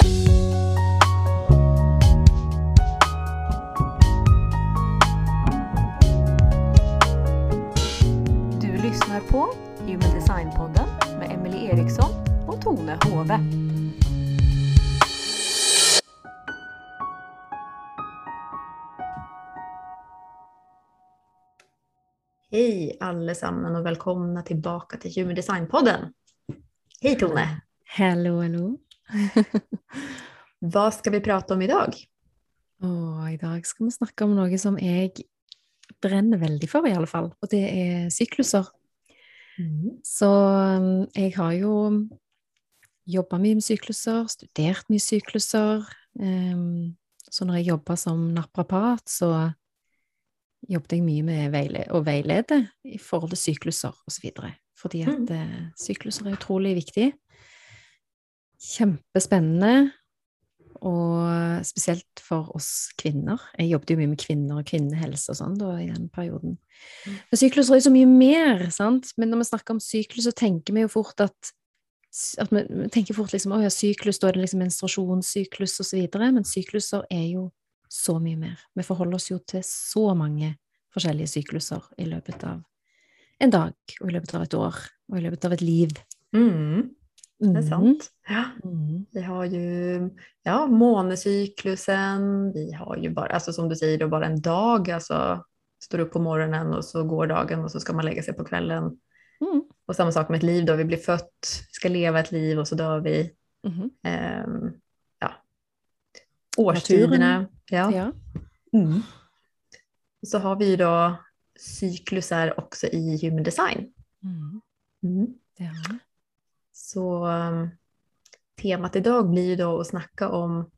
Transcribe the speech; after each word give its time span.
Du 0.00 0.06
lyssnar 8.82 9.20
på 9.20 9.48
Human 9.78 10.14
Design-podden 10.14 10.88
med 11.18 11.30
Emelie 11.32 11.72
Eriksson 11.72 12.10
och 12.46 12.62
Tone 12.62 12.98
Hove. 13.04 13.40
Hej 22.50 22.96
allesammans 23.00 23.78
och 23.78 23.86
välkomna 23.86 24.42
tillbaka 24.42 24.96
till 24.96 25.22
Human 25.22 25.34
Design-podden. 25.36 26.12
Hej 27.00 27.18
Tone! 27.18 27.60
Hallo, 27.96 28.40
hallo. 28.40 28.78
Vad 30.74 30.94
ska 30.94 31.10
vi 31.10 31.20
prata 31.20 31.54
om 31.54 31.62
idag? 31.62 31.96
Og 32.84 33.32
I 33.32 33.36
dag 33.40 33.66
skal 33.66 33.86
vi 33.88 33.94
snakke 33.94 34.24
om 34.24 34.34
noe 34.36 34.58
som 34.60 34.76
jeg 34.80 35.24
brenner 36.00 36.40
veldig 36.40 36.68
for, 36.70 36.86
i 36.88 36.94
alle 36.96 37.08
fall. 37.10 37.30
Og 37.42 37.50
det 37.52 37.62
er 37.68 38.10
sykluser. 38.14 38.68
Så 40.06 40.28
um, 40.30 41.06
jeg 41.12 41.34
har 41.36 41.52
jo 41.58 41.72
jobba 43.10 43.40
mye 43.42 43.58
med 43.58 43.64
sykluser, 43.66 44.24
studert 44.32 44.88
mye 44.88 45.02
sykluser. 45.02 45.84
Um, 46.16 46.94
så 47.30 47.44
når 47.44 47.60
jeg 47.60 47.68
jobba 47.74 47.96
som 48.00 48.22
naprapat, 48.34 49.04
så 49.10 49.50
jobbet 50.70 50.96
jeg 50.96 51.04
mye 51.04 51.26
med 51.26 51.90
å 51.92 52.00
veilede 52.04 52.62
i 52.88 52.98
forhold 53.00 53.34
til 53.34 53.42
sykluser 53.44 53.96
osv. 54.08 54.30
Fordi 54.80 55.02
at 55.04 55.18
Mm. 55.18 55.34
eh, 55.36 55.68
sykluser 55.76 56.26
er 56.26 56.36
utrolig 56.38 56.74
viktig. 56.78 57.12
Kjempespennende. 58.60 59.90
Og 60.80 61.60
spesielt 61.66 62.22
for 62.24 62.48
oss 62.56 62.88
kvinner. 63.00 63.40
Jeg 63.58 63.74
jobbet 63.74 63.92
jo 63.92 63.98
mye 63.98 64.10
med 64.14 64.20
kvinner 64.22 64.60
og 64.62 64.68
kvinnehelse 64.70 65.34
og 65.34 65.36
sånn 65.36 65.56
da, 65.60 65.74
i 65.76 65.90
den 65.90 66.06
perioden. 66.12 66.54
Men 67.28 67.40
sykluser 67.40 67.74
er 67.74 67.82
jo 67.82 67.88
så 67.90 67.92
mye 67.92 68.08
mer, 68.08 68.62
sant? 68.72 69.10
Men 69.20 69.32
når 69.32 69.42
vi 69.42 69.48
snakker 69.50 69.76
om 69.76 69.82
syklus, 69.84 70.24
så 70.24 70.32
tenker 70.36 70.76
vi 70.76 70.86
jo 70.86 70.92
fort 70.92 71.20
at, 71.20 71.52
at 72.40 72.54
vi, 72.54 72.64
vi 72.64 72.88
tenker 72.94 73.18
fort 73.18 73.34
liksom, 73.36 73.52
å 73.58 73.60
ja, 73.60 73.72
syklus, 73.74 74.22
da 74.22 74.30
er 74.30 74.38
det 74.38 74.46
liksom 74.46 74.62
menstruasjonssyklus 74.64 75.76
videre, 75.92 76.30
men 76.32 76.48
sykluser 76.48 77.04
er 77.12 77.26
jo 77.26 77.50
så 77.90 78.16
mye 78.22 78.38
mer. 78.40 78.64
Vi 78.78 78.86
forholder 78.86 79.18
oss 79.18 79.28
jo 79.32 79.40
til 79.50 79.64
så 79.66 80.14
mange 80.16 80.54
forskjellige 80.94 81.34
sykluser 81.34 81.92
i 82.00 82.08
løpet 82.08 82.46
av 82.48 82.62
en 83.40 83.52
dag, 83.52 83.76
og 84.00 84.08
i 84.08 84.14
løpet 84.16 84.32
av 84.36 84.46
et 84.46 84.56
år, 84.56 84.80
og 85.10 85.18
i 85.18 85.26
løpet 85.26 85.44
av 85.48 85.54
et 85.56 85.62
liv. 85.64 85.92
Mm, 86.36 86.88
det 87.40 87.58
är 87.58 87.62
sant. 87.62 88.10
Ja. 88.28 88.44
Mm. 88.64 89.06
Vi 89.10 89.22
har 89.22 89.44
ju 89.44 90.10
ja, 90.42 90.66
månecyklusen, 90.66 92.52
vi 92.52 92.72
har 92.72 92.96
ju 92.96 93.10
bara, 93.10 93.34
alltså 93.34 93.52
som 93.52 93.68
du 93.68 93.76
säger, 93.76 93.98
då 93.98 94.08
bara 94.08 94.26
en 94.26 94.40
dag, 94.40 94.90
alltså 94.90 95.44
står 95.82 95.98
upp 95.98 96.12
på 96.12 96.18
morgonen 96.18 96.74
och 96.74 96.84
så 96.84 97.04
går 97.04 97.26
dagen 97.26 97.64
och 97.64 97.70
så 97.70 97.80
ska 97.80 97.92
man 97.92 98.04
lägga 98.04 98.22
sig 98.22 98.34
på 98.34 98.44
kvällen. 98.44 98.84
Mm. 99.40 99.62
Och 99.86 99.96
samma 99.96 100.12
sak 100.12 100.28
med 100.28 100.36
ett 100.36 100.42
liv 100.42 100.64
då, 100.64 100.76
vi 100.76 100.84
blir 100.84 100.98
fött, 100.98 101.64
ska 101.70 101.88
leva 101.88 102.20
ett 102.20 102.32
liv 102.32 102.58
och 102.58 102.68
så 102.68 102.74
dör 102.74 103.00
vi. 103.00 103.30
Ehm, 104.02 104.72
ja. 105.18 105.32
Årstiderna. 106.56 107.46
Ja. 107.70 107.92
Ja. 107.92 108.12
Mm. 108.72 109.02
Och 110.22 110.28
så 110.28 110.38
har 110.38 110.56
vi 110.56 110.70
ju 110.70 110.76
då 110.76 111.16
cyklusar 111.58 112.60
också 112.60 112.86
i 112.86 113.18
human 113.22 113.42
design. 113.42 113.92
Mm. 114.22 114.60
Mm. 115.02 115.34
Det 115.56 115.64
har 115.64 115.92
vi. 115.92 115.98
Så 116.92 117.26
um, 117.26 117.70
temat 118.62 118.96
idag 118.96 119.30
blir 119.30 119.56
då 119.56 119.80
att 119.80 119.86
snacka 119.86 120.28
om 120.28 120.70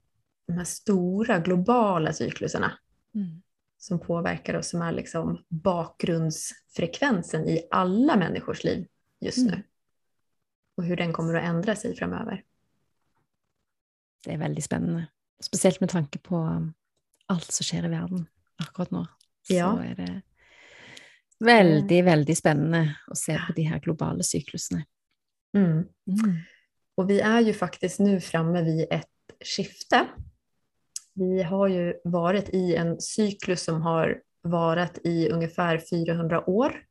de 0.46 0.52
här 0.52 0.64
stora 0.64 1.38
globala 1.38 2.12
cykluserna 2.12 2.78
Mm. 3.14 3.42
som 3.78 4.00
påverkar 4.00 4.54
oss, 4.54 4.68
som 4.70 4.82
är 4.82 4.92
liksom 4.92 5.44
bakgrundsfrekvensen 5.48 7.48
i 7.48 7.68
alla 7.70 8.16
människors 8.16 8.64
liv 8.64 8.86
just 9.20 9.38
nu. 9.38 9.48
Mm. 9.52 9.62
Och 10.76 10.84
hur 10.84 10.96
den 10.96 11.12
kommer 11.12 11.34
att 11.34 11.44
ändra 11.44 11.76
sig 11.76 11.96
framöver. 11.96 12.42
Det 14.24 14.32
er 14.32 14.38
veldig 14.38 14.64
spennende. 14.64 15.06
Spesielt 15.42 15.80
med 15.80 15.88
tanke 15.90 16.18
på 16.18 16.36
um, 16.36 16.74
alt 17.26 17.52
som 17.52 17.64
skjer 17.64 17.84
i 17.84 17.88
verden 17.88 18.26
akkurat. 18.56 18.88
Så 19.42 19.54
Ja. 19.54 19.84
er 19.84 19.94
det 19.94 20.22
veldig, 21.38 22.04
veldig 22.04 22.36
spennende 22.36 22.96
å 23.08 23.14
se 23.14 23.38
på 23.46 23.52
de 23.52 23.62
her 23.62 23.78
globale 23.78 24.22
syklusene. 24.22 24.84
Mm. 25.54 25.72
Mm. 25.72 25.88
Och 26.94 27.10
vi 27.10 27.20
är 27.20 27.40
ju 27.40 27.52
faktiskt 27.52 28.00
nu 28.00 28.20
framme 28.20 28.62
vid 28.62 28.86
ett 28.90 29.08
skifte. 29.56 30.06
Vi 31.14 31.42
har 31.42 31.68
ju 31.68 31.94
varit 32.04 32.48
i 32.48 32.76
en 32.76 33.00
cyklus 33.00 33.62
som 33.62 33.82
har 33.82 34.22
varit 34.42 34.98
i 35.04 35.28
ungefär 35.28 35.78
400 35.78 36.50
år. 36.50 36.84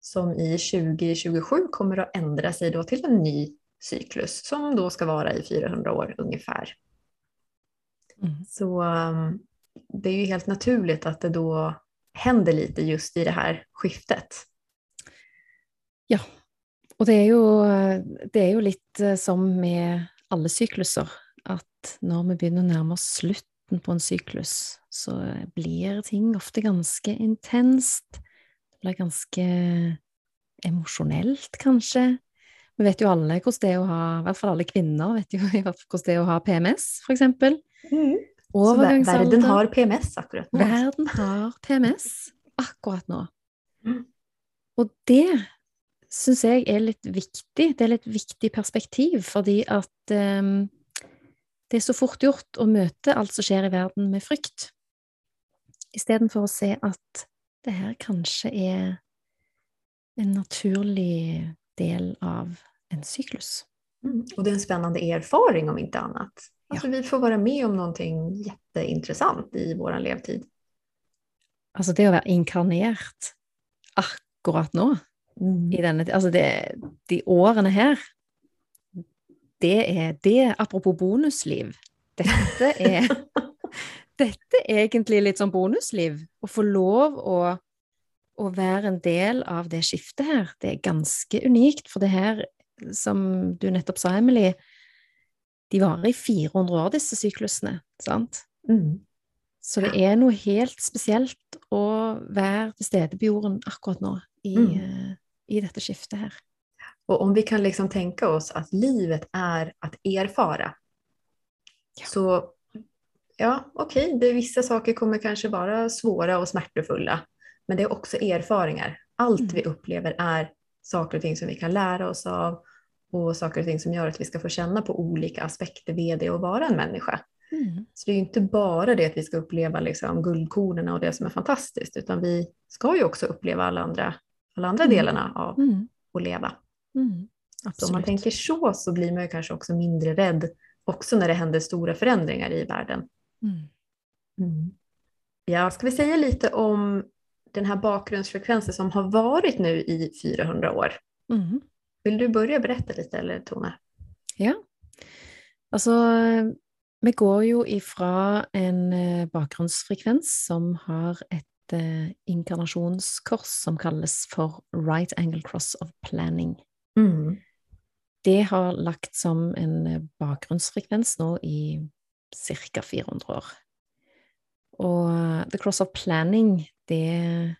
Som 0.00 0.32
i 0.32 0.58
2027 0.58 1.68
kommer 1.70 1.96
att 1.96 2.16
ändra 2.16 2.52
sig 2.52 2.70
då 2.70 2.84
till 2.84 3.04
en 3.04 3.22
ny 3.22 3.56
cyklus 3.80 4.46
som 4.46 4.76
då 4.76 4.90
ska 4.90 5.06
vara 5.06 5.32
i 5.32 5.42
400 5.42 5.92
år 5.92 6.14
ungefär. 6.18 6.74
Mm. 8.22 8.44
Så 8.48 8.82
um, 8.82 9.42
det 9.88 10.10
är 10.10 10.14
ju 10.14 10.24
helt 10.24 10.46
naturligt 10.46 11.06
att 11.06 11.20
det 11.20 11.28
då 11.28 11.74
händer 12.12 12.52
lite 12.52 12.82
just 12.82 13.16
i 13.16 13.24
det 13.24 13.30
här 13.30 13.66
skiftet. 13.72 14.34
Og 17.02 17.08
det 17.08 17.16
er, 17.18 17.28
jo, 17.32 17.40
det 18.30 18.42
er 18.44 18.50
jo 18.54 18.60
litt 18.62 19.00
som 19.18 19.40
med 19.58 20.04
alle 20.30 20.50
sykluser, 20.52 21.08
at 21.50 21.96
når 22.06 22.28
vi 22.28 22.36
begynner 22.44 22.62
å 22.62 22.68
nærme 22.68 22.94
oss 22.94 23.08
slutten 23.18 23.80
på 23.82 23.94
en 23.96 24.02
syklus, 24.02 24.52
så 24.92 25.16
blir 25.56 25.98
ting 26.06 26.28
ofte 26.38 26.62
ganske 26.62 27.14
intenst. 27.16 28.20
Det 28.20 28.84
blir 28.84 29.00
ganske 29.00 29.46
emosjonelt, 30.68 31.58
kanskje. 31.58 32.04
Vi 32.78 32.86
vet 32.86 33.02
jo 33.02 33.10
alle 33.10 33.40
hvordan 33.42 33.60
det 33.64 33.72
er 33.72 33.80
å 33.82 33.88
ha, 33.88 34.02
i 34.20 34.26
hvert 34.28 34.38
fall 34.38 34.52
alle 34.54 34.66
kvinner 34.68 35.16
vet 35.18 35.34
jo 35.34 35.40
hvordan 35.48 36.04
det 36.06 36.14
er 36.14 36.22
å 36.22 36.28
ha 36.28 36.38
PMS, 36.46 36.86
for 37.06 37.16
eksempel. 37.16 37.58
Så 37.88 37.96
ver- 37.98 38.28
Overgangsalder. 38.52 39.24
världen 39.24 39.44
har 39.48 39.68
PMS 39.72 40.14
akkurat 40.20 40.48
nu. 40.52 40.60
Verden 40.60 41.06
har 41.16 41.58
PMS 41.66 42.06
akkurat 42.60 43.06
nå. 43.10 43.24
Mm. 43.88 44.02
Og 44.78 44.90
det 45.08 45.26
syns 46.12 46.44
jeg 46.44 46.66
er 46.68 46.82
litt 46.82 47.08
viktig. 47.08 47.72
Det 47.76 47.84
er 47.84 47.94
litt 47.94 48.06
viktig 48.06 48.52
perspektiv, 48.52 49.22
fordi 49.26 49.62
at 49.64 50.12
ehm, 50.12 50.68
det 51.72 51.80
er 51.80 51.84
så 51.86 51.96
fort 51.96 52.22
gjort 52.22 52.60
å 52.60 52.68
møte 52.68 53.14
alt 53.16 53.32
som 53.32 53.46
skjer 53.46 53.68
i 53.68 53.72
verden, 53.72 54.10
med 54.12 54.24
frykt, 54.24 54.70
istedenfor 55.96 56.44
å 56.44 56.50
se 56.50 56.74
at 56.76 57.26
det 57.64 57.72
her 57.76 57.94
kanskje 58.02 58.50
er 58.52 58.84
en 60.20 60.34
naturlig 60.36 61.54
del 61.80 62.12
av 62.20 62.58
en 62.92 63.04
syklus. 63.06 63.64
Mm. 64.04 64.26
Och 64.36 64.44
det 64.44 64.50
är 64.50 64.54
en 64.54 64.60
spännande 64.60 65.00
erfaring 65.00 65.70
om 65.70 65.78
inte 65.78 66.00
annat. 66.00 66.32
Alltså 66.68 66.88
vi 66.88 67.02
får 67.02 67.18
vara 67.18 67.38
med 67.38 67.66
om 67.66 67.76
någonting 67.76 68.34
jätteintressant 68.34 69.54
i 69.54 69.74
vår 69.74 69.98
levtid. 69.98 70.44
Altså 71.78 71.92
det 71.96 72.08
å 72.08 72.12
være 72.12 72.28
inkarnert 72.32 73.32
akkurat 73.96 74.72
nå, 75.40 75.70
i 75.72 75.80
denne, 75.84 76.06
altså 76.12 76.30
det, 76.32 76.46
de 77.10 77.22
årene 77.30 77.72
her, 77.72 78.00
det 79.62 79.78
er 79.88 80.16
det, 80.24 80.54
apropos 80.58 80.96
bonusliv, 80.98 81.72
dette 82.18 82.72
er, 82.82 83.06
dette 84.22 84.62
er 84.66 84.84
egentlig 84.84 85.22
litt 85.22 85.40
sånn 85.40 85.52
bonusliv, 85.54 86.18
å 86.42 86.50
få 86.50 86.64
lov 86.66 87.18
å, 87.18 87.38
å 88.42 88.50
være 88.56 88.90
en 88.90 89.00
del 89.04 89.44
av 89.48 89.70
det 89.72 89.84
skiftet 89.86 90.26
her, 90.28 90.52
det 90.62 90.74
er 90.74 90.84
ganske 90.84 91.42
unikt, 91.46 91.88
for 91.92 92.02
det 92.02 92.12
her, 92.12 92.44
som 92.96 93.54
du 93.60 93.68
nettopp 93.70 94.00
sa, 94.02 94.16
Emily, 94.18 94.50
de 95.72 95.80
varer 95.80 96.10
i 96.10 96.16
400 96.16 96.82
år, 96.82 96.92
disse 96.92 97.16
syklusene, 97.16 97.78
sant? 98.02 98.42
Mm. 98.68 99.00
Så 99.62 99.80
det 99.84 99.92
er 99.94 100.16
noe 100.18 100.34
helt 100.34 100.80
spesielt 100.82 101.58
å 101.72 102.18
være 102.34 102.72
til 102.76 102.88
stede 102.88 103.18
på 103.18 103.30
jorden 103.30 103.60
akkurat 103.70 104.02
nå 104.02 104.16
i, 104.42 104.56
Mm. 104.58 105.12
I 105.52 105.60
dette 105.60 105.80
skiftet 105.80 106.18
her. 106.18 106.34
Och 107.06 107.20
om 107.20 107.34
vi 107.34 107.42
kan 107.42 107.62
liksom 107.62 107.88
tänka 107.88 108.28
oss 108.28 108.50
att 108.50 108.72
livet 108.72 109.28
är 109.32 109.72
att 109.78 109.94
erfara. 110.04 110.74
Ja. 112.00 112.06
Så 112.06 112.50
ja, 113.36 113.70
okej, 113.74 114.18
det 114.20 114.32
vissa 114.32 114.62
saker 114.62 114.92
kommer 114.92 115.18
kanske 115.18 115.48
vara 115.48 115.88
svåra 115.88 116.38
och 116.38 116.48
smärtefulla. 116.48 117.20
Men 117.68 117.76
det 117.76 117.82
är 117.82 117.92
också 117.92 118.16
erfaringar. 118.16 118.98
Allt 119.16 119.40
Mm. 119.40 119.54
vi 119.54 119.62
upplever 119.64 120.14
är 120.18 120.50
saker 120.82 121.18
och 121.18 121.22
ting 121.22 121.36
som 121.36 121.48
vi 121.48 121.54
kan 121.54 121.72
lära 121.72 122.08
oss 122.10 122.26
av. 122.26 122.62
Och 123.12 123.36
saker 123.36 123.60
och 123.60 123.66
ting 123.66 123.80
som 123.80 123.92
gör 123.92 124.06
att 124.06 124.20
vi 124.20 124.24
ska 124.24 124.40
få 124.40 124.48
känna 124.48 124.82
på 124.82 125.00
olika 125.00 125.42
aspekter 125.42 126.16
det 126.16 126.28
att 126.28 126.40
vara 126.40 126.66
en 126.66 126.76
människa. 126.76 127.20
Mm. 127.52 127.86
Så 127.94 128.06
det 128.06 128.12
är 128.12 128.14
ju 128.14 128.20
inte 128.20 128.40
bara 128.40 128.94
det 128.94 129.06
att 129.06 129.16
vi 129.16 129.22
ska 129.22 129.36
uppleva 129.36 129.80
liksom 129.80 130.22
guldkornen 130.22 130.88
och 130.88 131.00
det 131.00 131.12
som 131.12 131.26
är 131.26 131.30
fantastiskt, 131.30 131.96
utan 131.96 132.20
vi 132.20 132.46
ska 132.68 132.96
ju 132.96 133.04
också 133.04 133.26
uppleva 133.26 133.64
alla 133.64 133.80
andra, 133.80 134.14
alla 134.56 134.68
andra 134.68 134.84
Mm. 134.84 134.96
delarna 134.96 135.32
av 135.34 135.58
Mm. 135.60 135.88
att 136.14 136.22
leva. 136.22 136.52
Mm. 136.94 137.28
Så 137.74 137.86
om 137.86 137.92
man 137.92 138.02
tänker 138.02 138.30
så 138.30 138.72
så 138.74 138.92
blir 138.92 139.12
man 139.12 139.22
ju 139.22 139.28
kanske 139.28 139.54
också 139.54 139.74
mindre 139.74 140.14
rädd 140.14 140.50
också 140.84 141.16
när 141.18 141.28
det 141.28 141.34
händer 141.34 141.60
stora 141.60 141.94
förändringar 141.94 142.50
i 142.52 142.64
världen. 142.64 143.08
Mm. 143.42 144.70
Ja, 145.44 145.70
ska 145.70 145.86
vi 145.86 145.92
säga 145.92 146.16
lite 146.16 146.48
om 146.48 147.04
den 147.52 147.64
här 147.64 147.76
bakgrundsfrekvensen 147.76 148.74
som 148.74 148.90
har 148.90 149.10
varit 149.10 149.58
nu 149.58 149.68
i 149.80 150.12
400 150.22 150.72
år? 150.72 150.92
Mm. 151.32 151.60
Vill 152.04 152.18
du 152.18 152.28
börja 152.28 152.60
berätta 152.60 152.92
lite 152.96 153.18
eller 153.18 153.40
Tone? 153.40 153.74
Ja. 154.36 154.54
Altså, 155.70 155.92
vi 157.00 157.12
går 157.12 157.44
jo 157.44 157.66
ifra 157.66 158.46
en 158.52 158.92
eh, 158.92 159.26
bakgrunnsfrekvens 159.26 160.44
som 160.46 160.76
har 160.84 161.10
et 161.30 161.46
eh, 161.76 162.12
inkarnasjonskors 162.28 163.48
som 163.64 163.78
kalles 163.80 164.22
for 164.30 164.62
right 164.72 165.12
angle 165.16 165.42
cross 165.46 165.74
of 165.80 165.92
planning. 166.06 166.56
Mm. 166.98 167.40
Det 168.24 168.42
har 168.50 168.72
lagt 168.78 169.14
som 169.16 169.50
en 169.58 169.86
eh, 169.86 170.02
bakgrunnsfrekvens 170.22 171.18
nå 171.22 171.36
i 171.42 171.58
ca. 172.32 172.82
400 172.82 173.36
år. 173.36 173.50
Og 174.82 175.10
eh, 175.10 175.42
the 175.52 175.60
cross 175.62 175.82
of 175.84 175.92
planning, 175.94 176.68
det 176.88 177.56